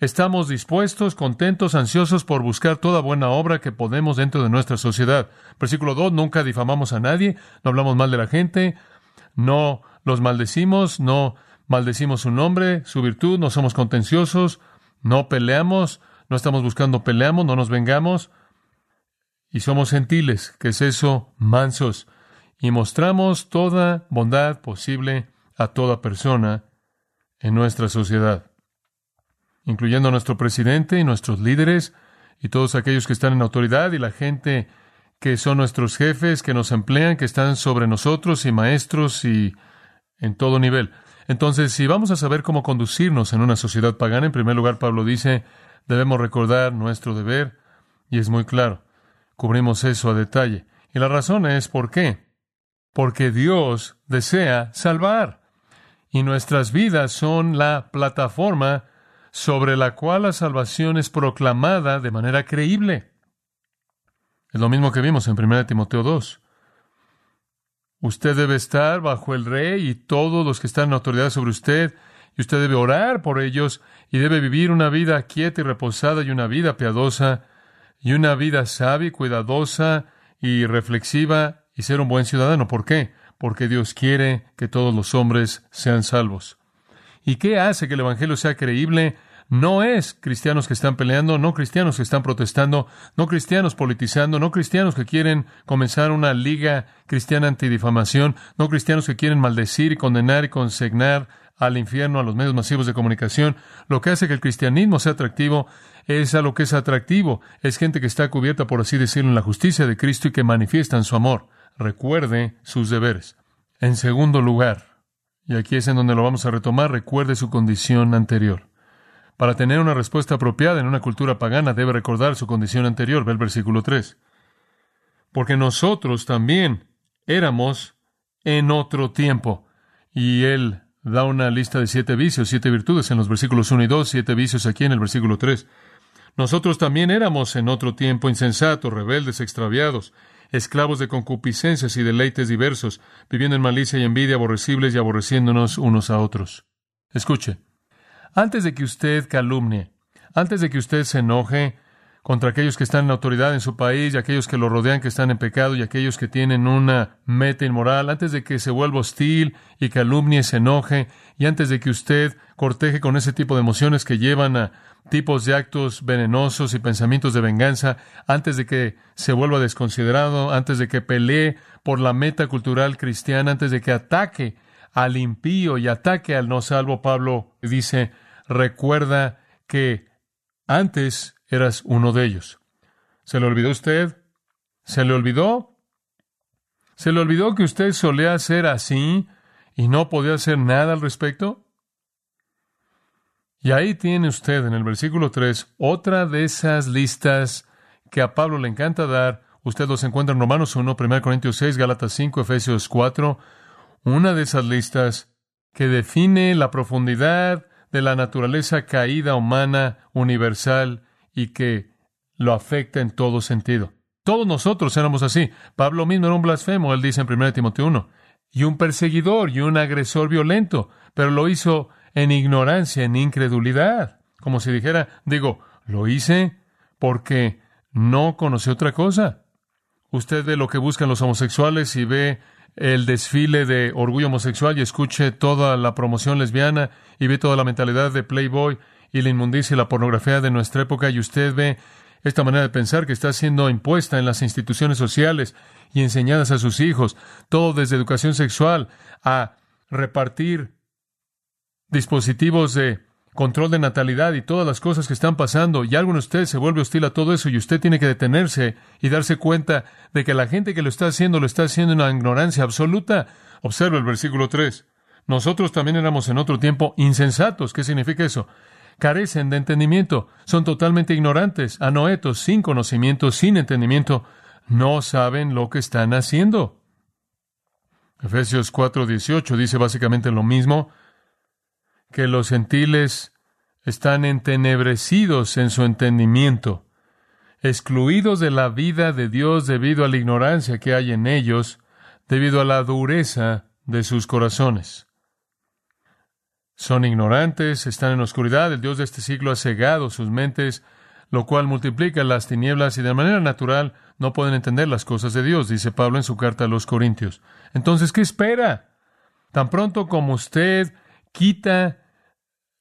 Estamos 0.00 0.48
dispuestos, 0.48 1.14
contentos, 1.14 1.74
ansiosos 1.74 2.24
por 2.24 2.42
buscar 2.42 2.78
toda 2.78 3.00
buena 3.00 3.28
obra 3.28 3.60
que 3.60 3.72
podemos 3.72 4.16
dentro 4.16 4.42
de 4.42 4.50
nuestra 4.50 4.76
sociedad. 4.76 5.30
Versículo 5.60 5.94
2, 5.94 6.12
nunca 6.12 6.42
difamamos 6.42 6.92
a 6.92 7.00
nadie, 7.00 7.36
no 7.62 7.70
hablamos 7.70 7.96
mal 7.96 8.10
de 8.10 8.16
la 8.16 8.26
gente, 8.26 8.76
no 9.34 9.82
los 10.04 10.20
maldecimos, 10.20 10.98
no 10.98 11.36
maldecimos 11.66 12.22
su 12.22 12.30
nombre, 12.30 12.84
su 12.84 13.02
virtud, 13.02 13.38
no 13.38 13.50
somos 13.50 13.74
contenciosos, 13.74 14.60
no 15.02 15.28
peleamos, 15.28 16.00
no 16.28 16.36
estamos 16.36 16.62
buscando 16.62 17.04
peleamos, 17.04 17.44
no 17.44 17.56
nos 17.56 17.68
vengamos, 17.68 18.30
y 19.50 19.60
somos 19.60 19.90
gentiles, 19.90 20.54
que 20.58 20.68
es 20.68 20.80
eso, 20.80 21.34
mansos, 21.36 22.08
y 22.58 22.70
mostramos 22.70 23.50
toda 23.50 24.06
bondad 24.10 24.60
posible 24.60 25.28
a 25.56 25.68
toda 25.68 26.00
persona 26.00 26.64
en 27.38 27.54
nuestra 27.54 27.88
sociedad 27.88 28.51
incluyendo 29.64 30.08
a 30.08 30.12
nuestro 30.12 30.36
presidente 30.36 30.98
y 30.98 31.04
nuestros 31.04 31.40
líderes 31.40 31.94
y 32.40 32.48
todos 32.48 32.74
aquellos 32.74 33.06
que 33.06 33.12
están 33.12 33.32
en 33.32 33.42
autoridad 33.42 33.92
y 33.92 33.98
la 33.98 34.10
gente 34.10 34.68
que 35.20 35.36
son 35.36 35.58
nuestros 35.58 35.96
jefes, 35.96 36.42
que 36.42 36.52
nos 36.52 36.72
emplean, 36.72 37.16
que 37.16 37.24
están 37.24 37.54
sobre 37.54 37.86
nosotros 37.86 38.44
y 38.44 38.50
maestros 38.50 39.24
y 39.24 39.54
en 40.18 40.34
todo 40.34 40.58
nivel. 40.58 40.90
Entonces, 41.28 41.72
si 41.72 41.86
vamos 41.86 42.10
a 42.10 42.16
saber 42.16 42.42
cómo 42.42 42.64
conducirnos 42.64 43.32
en 43.32 43.40
una 43.40 43.54
sociedad 43.54 43.96
pagana, 43.96 44.26
en 44.26 44.32
primer 44.32 44.56
lugar 44.56 44.78
Pablo 44.78 45.04
dice, 45.04 45.44
debemos 45.86 46.20
recordar 46.20 46.72
nuestro 46.72 47.14
deber, 47.14 47.58
y 48.10 48.18
es 48.18 48.28
muy 48.28 48.44
claro, 48.44 48.84
cubrimos 49.36 49.84
eso 49.84 50.10
a 50.10 50.14
detalle. 50.14 50.66
Y 50.92 50.98
la 50.98 51.08
razón 51.08 51.46
es 51.46 51.68
¿por 51.68 51.90
qué? 51.90 52.26
Porque 52.92 53.30
Dios 53.30 53.96
desea 54.06 54.72
salvar, 54.74 55.42
y 56.10 56.24
nuestras 56.24 56.72
vidas 56.72 57.12
son 57.12 57.56
la 57.56 57.90
plataforma 57.92 58.84
sobre 59.32 59.78
la 59.78 59.94
cual 59.94 60.22
la 60.22 60.32
salvación 60.32 60.98
es 60.98 61.08
proclamada 61.08 61.98
de 62.00 62.10
manera 62.10 62.44
creíble. 62.44 63.10
Es 64.52 64.60
lo 64.60 64.68
mismo 64.68 64.92
que 64.92 65.00
vimos 65.00 65.26
en 65.26 65.42
1 65.42 65.66
Timoteo 65.66 66.02
2. 66.02 66.40
Usted 68.00 68.36
debe 68.36 68.56
estar 68.56 69.00
bajo 69.00 69.34
el 69.34 69.46
rey 69.46 69.88
y 69.88 69.94
todos 69.94 70.44
los 70.44 70.60
que 70.60 70.66
están 70.66 70.88
en 70.88 70.92
autoridad 70.92 71.30
sobre 71.30 71.50
usted, 71.50 71.94
y 72.36 72.42
usted 72.42 72.60
debe 72.60 72.74
orar 72.74 73.22
por 73.22 73.40
ellos, 73.40 73.80
y 74.10 74.18
debe 74.18 74.40
vivir 74.40 74.70
una 74.70 74.90
vida 74.90 75.22
quieta 75.22 75.62
y 75.62 75.64
reposada 75.64 76.22
y 76.22 76.30
una 76.30 76.46
vida 76.46 76.76
piadosa, 76.76 77.46
y 77.98 78.12
una 78.12 78.34
vida 78.34 78.66
sabia 78.66 79.08
y 79.08 79.12
cuidadosa 79.12 80.06
y 80.40 80.66
reflexiva, 80.66 81.64
y 81.74 81.84
ser 81.84 82.00
un 82.00 82.08
buen 82.08 82.26
ciudadano. 82.26 82.68
¿Por 82.68 82.84
qué? 82.84 83.14
Porque 83.38 83.66
Dios 83.66 83.94
quiere 83.94 84.44
que 84.56 84.68
todos 84.68 84.94
los 84.94 85.14
hombres 85.14 85.64
sean 85.70 86.02
salvos. 86.02 86.58
¿Y 87.24 87.36
qué 87.36 87.58
hace 87.58 87.88
que 87.88 87.94
el 87.94 88.00
Evangelio 88.00 88.36
sea 88.36 88.56
creíble? 88.56 89.16
No 89.48 89.82
es 89.82 90.16
cristianos 90.18 90.66
que 90.66 90.72
están 90.72 90.96
peleando, 90.96 91.36
no 91.38 91.52
cristianos 91.52 91.96
que 91.96 92.02
están 92.02 92.22
protestando, 92.22 92.86
no 93.16 93.26
cristianos 93.26 93.74
politizando, 93.74 94.38
no 94.38 94.50
cristianos 94.50 94.94
que 94.94 95.04
quieren 95.04 95.46
comenzar 95.66 96.10
una 96.10 96.32
liga 96.32 96.86
cristiana 97.06 97.48
antidifamación, 97.48 98.34
no 98.56 98.68
cristianos 98.68 99.06
que 99.06 99.16
quieren 99.16 99.38
maldecir 99.38 99.92
y 99.92 99.96
condenar 99.96 100.44
y 100.44 100.48
consignar 100.48 101.28
al 101.58 101.76
infierno 101.76 102.18
a 102.18 102.22
los 102.22 102.34
medios 102.34 102.54
masivos 102.54 102.86
de 102.86 102.94
comunicación. 102.94 103.56
Lo 103.88 104.00
que 104.00 104.10
hace 104.10 104.26
que 104.26 104.34
el 104.34 104.40
cristianismo 104.40 104.98
sea 104.98 105.12
atractivo 105.12 105.66
es 106.06 106.34
a 106.34 106.42
lo 106.42 106.54
que 106.54 106.64
es 106.64 106.72
atractivo. 106.72 107.40
Es 107.60 107.76
gente 107.76 108.00
que 108.00 108.06
está 108.06 108.30
cubierta, 108.30 108.66
por 108.66 108.80
así 108.80 108.96
decirlo, 108.96 109.28
en 109.28 109.34
la 109.34 109.42
justicia 109.42 109.86
de 109.86 109.96
Cristo 109.96 110.28
y 110.28 110.32
que 110.32 110.44
manifiestan 110.44 111.04
su 111.04 111.14
amor. 111.14 111.48
Recuerde 111.78 112.56
sus 112.62 112.90
deberes. 112.90 113.36
En 113.80 113.96
segundo 113.96 114.40
lugar, 114.40 114.91
y 115.46 115.56
aquí 115.56 115.76
es 115.76 115.88
en 115.88 115.96
donde 115.96 116.14
lo 116.14 116.22
vamos 116.22 116.46
a 116.46 116.50
retomar, 116.50 116.90
recuerde 116.90 117.34
su 117.34 117.50
condición 117.50 118.14
anterior. 118.14 118.68
Para 119.36 119.56
tener 119.56 119.80
una 119.80 119.94
respuesta 119.94 120.36
apropiada 120.36 120.80
en 120.80 120.86
una 120.86 121.00
cultura 121.00 121.38
pagana 121.38 121.74
debe 121.74 121.92
recordar 121.92 122.36
su 122.36 122.46
condición 122.46 122.86
anterior. 122.86 123.24
Ve 123.24 123.32
el 123.32 123.38
versículo 123.38 123.82
3. 123.82 124.18
Porque 125.32 125.56
nosotros 125.56 126.26
también 126.26 126.84
éramos 127.26 127.96
en 128.44 128.70
otro 128.70 129.10
tiempo. 129.10 129.66
Y 130.12 130.44
él 130.44 130.82
da 131.02 131.24
una 131.24 131.50
lista 131.50 131.80
de 131.80 131.86
siete 131.86 132.14
vicios, 132.14 132.50
siete 132.50 132.70
virtudes 132.70 133.10
en 133.10 133.18
los 133.18 133.28
versículos 133.28 133.72
1 133.72 133.82
y 133.82 133.86
2, 133.88 134.08
siete 134.08 134.34
vicios 134.34 134.66
aquí 134.66 134.84
en 134.84 134.92
el 134.92 135.00
versículo 135.00 135.38
3. 135.38 135.66
Nosotros 136.36 136.78
también 136.78 137.10
éramos 137.10 137.56
en 137.56 137.68
otro 137.68 137.94
tiempo 137.94 138.28
insensatos, 138.28 138.92
rebeldes, 138.92 139.40
extraviados, 139.40 140.12
esclavos 140.52 140.98
de 140.98 141.08
concupiscencias 141.08 141.96
y 141.96 142.02
deleites 142.02 142.48
diversos, 142.48 143.00
viviendo 143.28 143.56
en 143.56 143.62
malicia 143.62 143.98
y 143.98 144.04
envidia, 144.04 144.36
aborrecibles 144.36 144.94
y 144.94 144.98
aborreciéndonos 144.98 145.78
unos 145.78 146.10
a 146.10 146.18
otros. 146.18 146.66
Escuche, 147.12 147.58
antes 148.34 148.62
de 148.64 148.74
que 148.74 148.84
usted 148.84 149.28
calumnie, 149.28 149.90
antes 150.34 150.60
de 150.60 150.70
que 150.70 150.78
usted 150.78 151.04
se 151.04 151.18
enoje 151.18 151.76
contra 152.22 152.50
aquellos 152.50 152.76
que 152.76 152.84
están 152.84 153.06
en 153.06 153.10
autoridad 153.10 153.52
en 153.52 153.60
su 153.60 153.76
país 153.76 154.14
y 154.14 154.16
aquellos 154.16 154.46
que 154.46 154.56
lo 154.56 154.68
rodean 154.68 155.00
que 155.00 155.08
están 155.08 155.30
en 155.32 155.38
pecado 155.38 155.74
y 155.74 155.82
aquellos 155.82 156.18
que 156.18 156.28
tienen 156.28 156.68
una 156.68 157.16
meta 157.24 157.64
inmoral, 157.64 158.10
antes 158.10 158.30
de 158.30 158.44
que 158.44 158.60
se 158.60 158.70
vuelva 158.70 159.00
hostil 159.00 159.56
y 159.80 159.88
calumnie, 159.88 160.44
se 160.44 160.58
enoje 160.58 161.08
y 161.36 161.46
antes 161.46 161.68
de 161.68 161.80
que 161.80 161.90
usted 161.90 162.36
corteje 162.54 163.00
con 163.00 163.16
ese 163.16 163.32
tipo 163.32 163.56
de 163.56 163.60
emociones 163.60 164.04
que 164.04 164.18
llevan 164.18 164.56
a 164.56 164.72
tipos 165.10 165.44
de 165.44 165.56
actos 165.56 166.04
venenosos 166.04 166.74
y 166.74 166.78
pensamientos 166.78 167.34
de 167.34 167.40
venganza, 167.40 167.96
antes 168.28 168.56
de 168.56 168.66
que 168.66 168.96
se 169.16 169.32
vuelva 169.32 169.58
desconsiderado, 169.58 170.52
antes 170.52 170.78
de 170.78 170.86
que 170.86 171.00
pelee 171.00 171.56
por 171.82 171.98
la 171.98 172.12
meta 172.12 172.46
cultural 172.46 172.96
cristiana, 172.96 173.50
antes 173.50 173.72
de 173.72 173.80
que 173.80 173.90
ataque 173.90 174.56
al 174.92 175.16
impío 175.16 175.76
y 175.76 175.88
ataque 175.88 176.36
al 176.36 176.48
no 176.48 176.62
salvo, 176.62 177.02
Pablo 177.02 177.56
dice, 177.62 178.12
recuerda 178.46 179.40
que 179.66 180.06
antes 180.68 181.34
eras 181.56 181.82
uno 181.84 182.12
de 182.12 182.24
ellos. 182.24 182.60
¿Se 183.24 183.38
le 183.40 183.46
olvidó 183.46 183.70
usted? 183.70 184.16
¿Se 184.84 185.04
le 185.04 185.12
olvidó? 185.12 185.76
¿Se 186.96 187.12
le 187.12 187.20
olvidó 187.20 187.54
que 187.54 187.62
usted 187.62 187.92
solía 187.92 188.38
ser 188.38 188.66
así 188.66 189.28
y 189.74 189.88
no 189.88 190.08
podía 190.08 190.34
hacer 190.34 190.58
nada 190.58 190.92
al 190.92 191.00
respecto? 191.00 191.64
Y 193.60 193.70
ahí 193.70 193.94
tiene 193.94 194.28
usted 194.28 194.66
en 194.66 194.72
el 194.72 194.82
versículo 194.82 195.30
3 195.30 195.74
otra 195.78 196.26
de 196.26 196.44
esas 196.44 196.88
listas 196.88 197.68
que 198.10 198.20
a 198.20 198.34
Pablo 198.34 198.58
le 198.58 198.68
encanta 198.68 199.06
dar. 199.06 199.42
Usted 199.62 199.86
los 199.86 200.02
encuentra 200.02 200.32
en 200.32 200.40
Romanos 200.40 200.74
1, 200.74 200.96
1 200.98 201.22
Corintios 201.22 201.56
6, 201.56 201.76
Gálatas 201.76 202.12
5, 202.12 202.40
Efesios 202.40 202.88
4. 202.88 203.38
Una 204.04 204.34
de 204.34 204.42
esas 204.42 204.64
listas 204.64 205.32
que 205.72 205.86
define 205.86 206.54
la 206.56 206.70
profundidad 206.72 207.66
de 207.92 208.02
la 208.02 208.16
naturaleza 208.16 208.84
caída 208.84 209.36
humana 209.36 209.98
universal 210.12 211.02
y 211.34 211.48
que 211.48 211.90
lo 212.36 212.52
afecta 212.52 213.00
en 213.00 213.10
todo 213.10 213.40
sentido. 213.40 213.92
Todos 214.24 214.46
nosotros 214.46 214.96
éramos 214.96 215.22
así. 215.22 215.50
Pablo 215.74 216.06
mismo 216.06 216.26
era 216.26 216.34
un 216.34 216.42
blasfemo, 216.42 216.94
él 216.94 217.02
dice 217.02 217.20
en 217.20 217.32
1 217.32 217.52
Timoteo 217.52 217.86
1, 217.86 218.08
y 218.52 218.64
un 218.64 218.76
perseguidor 218.76 219.50
y 219.50 219.60
un 219.60 219.76
agresor 219.76 220.28
violento, 220.28 220.90
pero 221.14 221.30
lo 221.30 221.48
hizo 221.48 221.88
en 222.14 222.30
ignorancia, 222.30 223.04
en 223.04 223.16
incredulidad. 223.16 224.20
Como 224.40 224.60
si 224.60 224.70
dijera, 224.70 225.08
digo, 225.24 225.60
lo 225.86 226.06
hice 226.06 226.56
porque 226.98 227.60
no 227.90 228.36
conocí 228.36 228.70
otra 228.70 228.92
cosa. 228.92 229.44
Usted 230.10 230.44
ve 230.44 230.56
lo 230.56 230.68
que 230.68 230.78
buscan 230.78 231.08
los 231.08 231.22
homosexuales 231.22 231.96
y 231.96 232.04
ve 232.04 232.40
el 232.76 233.06
desfile 233.06 233.66
de 233.66 233.92
orgullo 233.94 234.28
homosexual 234.28 234.78
y 234.78 234.82
escuche 234.82 235.32
toda 235.32 235.76
la 235.76 235.94
promoción 235.94 236.38
lesbiana 236.38 236.90
y 237.18 237.26
ve 237.26 237.38
toda 237.38 237.56
la 237.56 237.64
mentalidad 237.64 238.12
de 238.12 238.22
Playboy 238.22 238.78
y 239.12 239.22
la 239.22 239.28
inmundicia 239.28 239.74
y 239.74 239.78
la 239.78 239.88
pornografía 239.88 240.40
de 240.40 240.50
nuestra 240.50 240.82
época 240.82 241.10
y 241.10 241.18
usted 241.18 241.54
ve 241.54 241.78
esta 242.22 242.44
manera 242.44 242.62
de 242.62 242.68
pensar 242.70 243.06
que 243.06 243.12
está 243.12 243.32
siendo 243.32 243.68
impuesta 243.68 244.18
en 244.18 244.24
las 244.24 244.42
instituciones 244.42 244.98
sociales 244.98 245.54
y 245.92 246.02
enseñadas 246.02 246.50
a 246.50 246.58
sus 246.58 246.80
hijos, 246.80 247.16
todo 247.48 247.72
desde 247.72 247.96
educación 247.96 248.34
sexual 248.34 248.88
a 249.22 249.56
repartir 249.90 250.74
dispositivos 251.88 252.74
de 252.74 253.00
control 253.34 253.70
de 253.70 253.78
natalidad 253.78 254.34
y 254.34 254.42
todas 254.42 254.66
las 254.66 254.80
cosas 254.80 255.06
que 255.06 255.14
están 255.14 255.36
pasando, 255.36 255.84
y 255.84 255.96
algo 255.96 256.12
en 256.12 256.18
usted 256.18 256.44
se 256.44 256.58
vuelve 256.58 256.82
hostil 256.82 257.04
a 257.04 257.10
todo 257.10 257.32
eso 257.32 257.48
y 257.48 257.56
usted 257.56 257.80
tiene 257.80 257.98
que 257.98 258.06
detenerse 258.06 258.76
y 259.00 259.08
darse 259.08 259.36
cuenta 259.36 259.84
de 260.12 260.24
que 260.24 260.34
la 260.34 260.46
gente 260.46 260.74
que 260.74 260.82
lo 260.82 260.88
está 260.88 261.06
haciendo 261.06 261.40
lo 261.40 261.46
está 261.46 261.64
haciendo 261.64 261.92
en 261.92 262.00
una 262.00 262.10
ignorancia 262.10 262.64
absoluta. 262.64 263.28
Observa 263.62 263.98
el 263.98 264.04
versículo 264.04 264.48
3. 264.48 264.86
Nosotros 265.26 265.72
también 265.72 265.96
éramos 265.96 266.28
en 266.28 266.38
otro 266.38 266.58
tiempo 266.58 266.94
insensatos. 266.96 267.72
¿Qué 267.72 267.84
significa 267.84 268.24
eso? 268.24 268.48
Carecen 268.98 269.50
de 269.50 269.56
entendimiento, 269.56 270.28
son 270.44 270.64
totalmente 270.64 271.14
ignorantes, 271.14 271.80
anoetos, 271.80 272.38
sin 272.38 272.62
conocimiento, 272.62 273.32
sin 273.32 273.56
entendimiento, 273.56 274.24
no 274.68 275.02
saben 275.02 275.54
lo 275.54 275.70
que 275.70 275.78
están 275.78 276.14
haciendo. 276.14 276.80
Efesios 278.22 278.72
4:18 278.72 279.56
dice 279.56 279.78
básicamente 279.78 280.30
lo 280.30 280.42
mismo 280.42 280.90
que 282.12 282.28
los 282.28 282.50
gentiles 282.50 283.32
están 283.84 284.24
entenebrecidos 284.24 285.56
en 285.56 285.70
su 285.70 285.82
entendimiento, 285.82 286.86
excluidos 287.62 288.38
de 288.38 288.50
la 288.50 288.68
vida 288.68 289.12
de 289.12 289.28
Dios 289.28 289.66
debido 289.66 290.04
a 290.04 290.08
la 290.08 290.16
ignorancia 290.16 290.78
que 290.78 290.94
hay 290.94 291.12
en 291.12 291.26
ellos, 291.26 291.80
debido 292.28 292.60
a 292.60 292.64
la 292.64 292.84
dureza 292.84 293.66
de 293.86 294.04
sus 294.04 294.26
corazones. 294.28 295.08
Son 296.74 297.04
ignorantes, 297.04 297.86
están 297.86 298.12
en 298.12 298.20
oscuridad, 298.20 298.72
el 298.72 298.80
Dios 298.80 298.98
de 298.98 299.04
este 299.04 299.20
siglo 299.20 299.50
ha 299.50 299.56
cegado 299.56 300.10
sus 300.10 300.30
mentes, 300.30 300.82
lo 301.30 301.46
cual 301.46 301.66
multiplica 301.66 302.24
las 302.24 302.46
tinieblas 302.46 302.98
y 302.98 303.02
de 303.02 303.14
manera 303.14 303.40
natural 303.40 303.94
no 304.18 304.32
pueden 304.32 304.54
entender 304.54 304.88
las 304.88 305.04
cosas 305.04 305.32
de 305.32 305.42
Dios, 305.42 305.68
dice 305.68 305.92
Pablo 305.92 306.18
en 306.18 306.22
su 306.22 306.36
carta 306.36 306.64
a 306.64 306.68
los 306.68 306.86
Corintios. 306.86 307.40
Entonces, 307.74 308.12
¿qué 308.12 308.20
espera? 308.20 308.96
Tan 309.50 309.68
pronto 309.68 310.08
como 310.08 310.34
usted 310.34 310.92
quita 311.32 311.98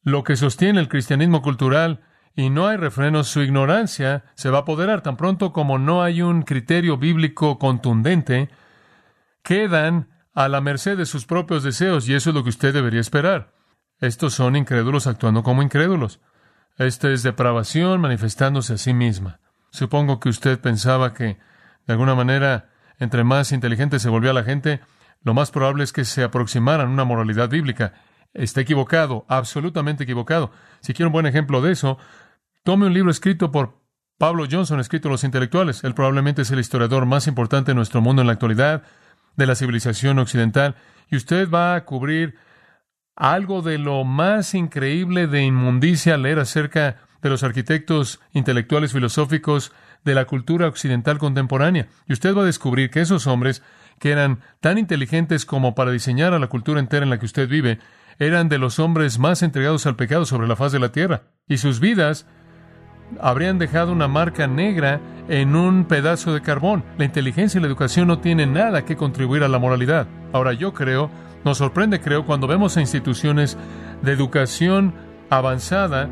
lo 0.02 0.24
que 0.24 0.36
sostiene 0.36 0.80
el 0.80 0.90
cristianismo 0.90 1.42
cultural 1.42 2.02
y 2.36 2.50
no 2.50 2.68
hay 2.68 2.78
refrenos, 2.78 3.28
su 3.28 3.42
ignorancia 3.42 4.24
se 4.36 4.50
va 4.50 4.60
a 4.60 4.62
apoderar 4.62 5.02
tan 5.02 5.18
pronto 5.18 5.52
como 5.52 5.78
no 5.78 6.02
hay 6.02 6.22
un 6.22 6.44
criterio 6.44 6.98
bíblico 6.98 7.60
contundente, 7.60 8.50
quedan 9.44 10.10
a 10.34 10.48
la 10.48 10.62
merced 10.62 10.98
de 10.98 11.06
sus 11.06 11.26
propios 11.26 11.64
deseos 11.64 12.08
y 12.08 12.14
eso 12.14 12.30
es 12.30 12.36
lo 12.36 12.44
que 12.44 12.50
usted 12.50 12.74
debería 12.74 13.02
esperar. 13.02 13.54
Estos 14.02 14.34
son 14.34 14.56
incrédulos 14.56 15.08
actuando 15.08 15.44
como 15.44 15.64
incrédulos. 15.64 16.20
Esta 16.78 17.10
es 17.10 17.24
depravación 17.24 18.02
manifestándose 18.02 18.74
a 18.74 18.78
sí 18.78 18.94
misma. 18.94 19.40
Supongo 19.70 20.20
que 20.20 20.30
usted 20.30 20.60
pensaba 20.60 21.14
que, 21.14 21.38
de 21.88 21.94
alguna 21.94 22.16
manera, 22.16 22.72
entre 23.00 23.24
más 23.24 23.52
inteligente 23.54 24.00
se 24.00 24.10
volvía 24.10 24.34
la 24.34 24.44
gente, 24.44 24.82
lo 25.24 25.34
más 25.34 25.52
probable 25.52 25.84
es 25.84 25.94
que 25.94 26.04
se 26.04 26.24
aproximaran 26.24 26.88
a 26.88 26.92
una 26.92 27.06
moralidad 27.06 27.50
bíblica 27.50 27.94
está 28.34 28.62
equivocado, 28.62 29.26
absolutamente 29.28 30.04
equivocado. 30.04 30.52
Si 30.80 30.94
quiere 30.94 31.08
un 31.08 31.14
buen 31.14 31.26
ejemplo 31.26 31.62
de 31.62 31.72
eso, 31.72 31.98
tome 32.64 32.88
un 32.88 32.94
libro 32.94 33.12
escrito 33.12 33.52
por 33.52 33.82
Pablo 34.18 34.46
Johnson, 34.50 34.80
escrito 34.80 35.10
Los 35.10 35.24
Intelectuales. 35.24 35.84
Él 35.84 35.94
probablemente 35.94 36.44
es 36.44 36.52
el 36.52 36.60
historiador 36.60 37.06
más 37.06 37.28
importante 37.28 37.72
de 37.72 37.76
nuestro 37.76 38.02
mundo 38.02 38.22
en 38.22 38.28
la 38.28 38.34
actualidad, 38.34 38.84
de 39.36 39.48
la 39.48 39.56
civilización 39.56 40.20
occidental, 40.20 40.76
y 41.10 41.16
usted 41.16 41.50
va 41.50 41.76
a 41.76 41.86
cubrir 41.86 42.36
algo 43.16 43.62
de 43.62 43.78
lo 43.78 44.04
más 44.04 44.54
increíble 44.54 45.28
de 45.28 45.44
inmundicia 45.44 46.18
leer 46.18 46.40
acerca 46.40 46.98
de 47.22 47.30
los 47.30 47.44
arquitectos 47.44 48.20
intelectuales 48.34 48.94
filosóficos 48.94 49.72
de 50.04 50.16
la 50.16 50.26
cultura 50.26 50.68
occidental 50.68 51.20
contemporánea. 51.20 51.88
Y 52.08 52.14
usted 52.14 52.36
va 52.36 52.42
a 52.42 52.46
descubrir 52.46 52.90
que 52.90 53.02
esos 53.02 53.28
hombres 53.28 53.62
que 54.00 54.12
eran 54.12 54.40
tan 54.60 54.78
inteligentes 54.78 55.46
como 55.46 55.76
para 55.76 55.92
diseñar 55.92 56.34
a 56.34 56.40
la 56.40 56.48
cultura 56.48 56.80
entera 56.80 57.04
en 57.04 57.12
la 57.12 57.20
que 57.20 57.26
usted 57.28 57.48
vive, 57.48 57.80
eran 58.18 58.50
de 58.50 58.58
los 58.58 58.80
hombres 58.80 59.20
más 59.20 59.44
entregados 59.44 59.86
al 59.86 59.96
pecado 59.96 60.26
sobre 60.26 60.48
la 60.48 60.56
faz 60.56 60.72
de 60.72 60.80
la 60.80 60.92
tierra. 60.92 61.24
Y 61.48 61.58
sus 61.58 61.80
vidas 61.80 62.26
habrían 63.20 63.60
dejado 63.60 63.92
una 63.92 64.08
marca 64.08 64.48
negra 64.48 65.00
en 65.28 65.56
un 65.56 65.86
pedazo 65.86 66.34
de 66.34 66.42
carbón. 66.42 66.84
La 66.98 67.06
inteligencia 67.06 67.60
y 67.60 67.62
la 67.62 67.68
educación 67.68 68.08
no 68.08 68.20
tienen 68.20 68.54
nada 68.54 68.86
que 68.86 68.96
contribuir 68.96 69.44
a 69.44 69.48
la 69.48 69.60
moralidad. 69.60 70.08
Ahora 70.34 70.54
yo 70.54 70.74
creo, 70.74 71.10
nos 71.44 71.58
sorprende 71.58 72.00
creo 72.00 72.26
cuando 72.26 72.48
vemos 72.48 72.78
a 72.78 72.82
instituciones 72.82 73.58
de 74.02 74.12
educación 74.12 74.94
avanzada 75.30 76.10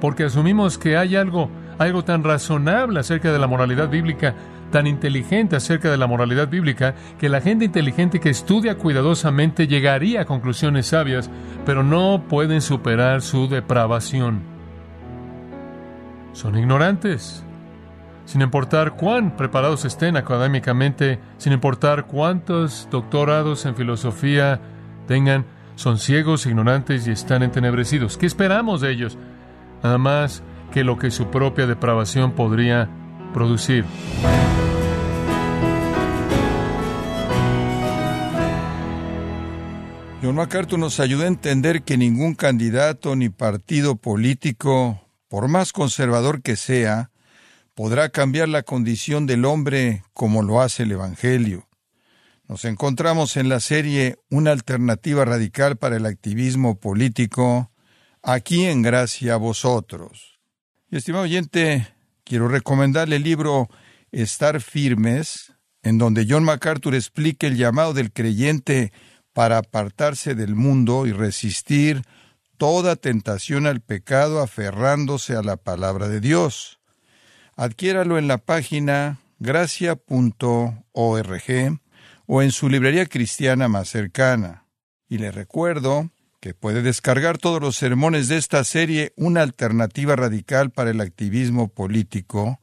porque 0.00 0.24
asumimos 0.24 0.78
que 0.78 0.96
hay 0.96 1.16
algo, 1.16 1.50
algo 1.78 2.04
tan 2.04 2.24
razonable 2.24 3.00
acerca 3.00 3.32
de 3.32 3.38
la 3.38 3.46
moralidad 3.46 3.88
bíblica, 3.88 4.34
tan 4.70 4.86
inteligente 4.86 5.56
acerca 5.56 5.90
de 5.90 5.96
la 5.96 6.06
moralidad 6.06 6.48
bíblica, 6.48 6.94
que 7.18 7.28
la 7.28 7.40
gente 7.40 7.64
inteligente 7.64 8.20
que 8.20 8.30
estudia 8.30 8.76
cuidadosamente 8.76 9.66
llegaría 9.66 10.22
a 10.22 10.26
conclusiones 10.26 10.86
sabias, 10.86 11.30
pero 11.64 11.82
no 11.82 12.24
pueden 12.28 12.60
superar 12.60 13.22
su 13.22 13.48
depravación. 13.48 14.42
Son 16.32 16.56
ignorantes. 16.56 17.44
Sin 18.28 18.42
importar 18.42 18.94
cuán 18.94 19.38
preparados 19.38 19.86
estén 19.86 20.18
académicamente, 20.18 21.18
sin 21.38 21.54
importar 21.54 22.06
cuántos 22.06 22.86
doctorados 22.90 23.64
en 23.64 23.74
filosofía 23.74 24.60
tengan, 25.06 25.46
son 25.76 25.96
ciegos, 25.96 26.44
ignorantes 26.44 27.06
y 27.06 27.12
están 27.12 27.42
entenebrecidos. 27.42 28.18
¿Qué 28.18 28.26
esperamos 28.26 28.82
de 28.82 28.90
ellos? 28.90 29.16
Nada 29.82 29.96
más 29.96 30.42
que 30.72 30.84
lo 30.84 30.98
que 30.98 31.10
su 31.10 31.28
propia 31.28 31.66
depravación 31.66 32.32
podría 32.32 32.90
producir. 33.32 33.86
John 40.22 40.34
MacArthur 40.34 40.78
nos 40.78 41.00
ayuda 41.00 41.24
a 41.24 41.28
entender 41.28 41.82
que 41.82 41.96
ningún 41.96 42.34
candidato 42.34 43.16
ni 43.16 43.30
partido 43.30 43.96
político, 43.96 45.00
por 45.28 45.48
más 45.48 45.72
conservador 45.72 46.42
que 46.42 46.56
sea, 46.56 47.10
podrá 47.78 48.08
cambiar 48.08 48.48
la 48.48 48.64
condición 48.64 49.28
del 49.28 49.44
hombre 49.44 50.02
como 50.12 50.42
lo 50.42 50.60
hace 50.60 50.82
el 50.82 50.90
Evangelio. 50.90 51.68
Nos 52.48 52.64
encontramos 52.64 53.36
en 53.36 53.48
la 53.48 53.60
serie 53.60 54.16
Una 54.30 54.50
alternativa 54.50 55.24
radical 55.24 55.76
para 55.76 55.96
el 55.96 56.04
activismo 56.04 56.80
político, 56.80 57.70
aquí 58.20 58.64
en 58.64 58.82
Gracia 58.82 59.34
a 59.34 59.36
vosotros. 59.36 60.40
Y 60.90 60.96
estimado 60.96 61.22
oyente, 61.22 61.86
quiero 62.24 62.48
recomendarle 62.48 63.14
el 63.14 63.22
libro 63.22 63.68
Estar 64.10 64.60
firmes, 64.60 65.52
en 65.84 65.98
donde 65.98 66.26
John 66.28 66.42
MacArthur 66.42 66.96
explica 66.96 67.46
el 67.46 67.56
llamado 67.56 67.94
del 67.94 68.12
creyente 68.12 68.92
para 69.32 69.58
apartarse 69.58 70.34
del 70.34 70.56
mundo 70.56 71.06
y 71.06 71.12
resistir 71.12 72.02
toda 72.56 72.96
tentación 72.96 73.68
al 73.68 73.82
pecado 73.82 74.40
aferrándose 74.40 75.36
a 75.36 75.42
la 75.42 75.56
palabra 75.56 76.08
de 76.08 76.18
Dios. 76.18 76.77
Adquiéralo 77.58 78.18
en 78.18 78.28
la 78.28 78.38
página 78.38 79.18
gracia.org 79.40 79.98
o 82.26 82.42
en 82.42 82.52
su 82.52 82.68
librería 82.68 83.06
cristiana 83.06 83.66
más 83.66 83.88
cercana. 83.88 84.64
Y 85.08 85.18
le 85.18 85.32
recuerdo 85.32 86.08
que 86.40 86.54
puede 86.54 86.82
descargar 86.82 87.36
todos 87.36 87.60
los 87.60 87.74
sermones 87.74 88.28
de 88.28 88.36
esta 88.36 88.62
serie 88.62 89.12
Una 89.16 89.42
alternativa 89.42 90.14
radical 90.14 90.70
para 90.70 90.92
el 90.92 91.00
activismo 91.00 91.66
político, 91.66 92.60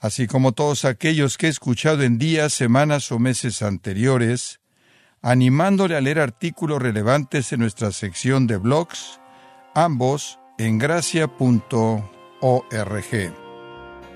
así 0.00 0.26
como 0.26 0.50
todos 0.50 0.84
aquellos 0.84 1.38
que 1.38 1.46
he 1.46 1.50
escuchado 1.50 2.02
en 2.02 2.18
días, 2.18 2.52
semanas 2.52 3.12
o 3.12 3.20
meses 3.20 3.62
anteriores, 3.62 4.58
animándole 5.22 5.94
a 5.94 6.00
leer 6.00 6.18
artículos 6.18 6.82
relevantes 6.82 7.52
en 7.52 7.60
nuestra 7.60 7.92
sección 7.92 8.48
de 8.48 8.56
blogs, 8.56 9.20
ambos 9.76 10.40
en 10.58 10.78
gracia.org. 10.78 12.08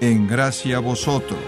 en 0.00 0.26
gracia 0.26 0.78
vosotros. 0.78 1.38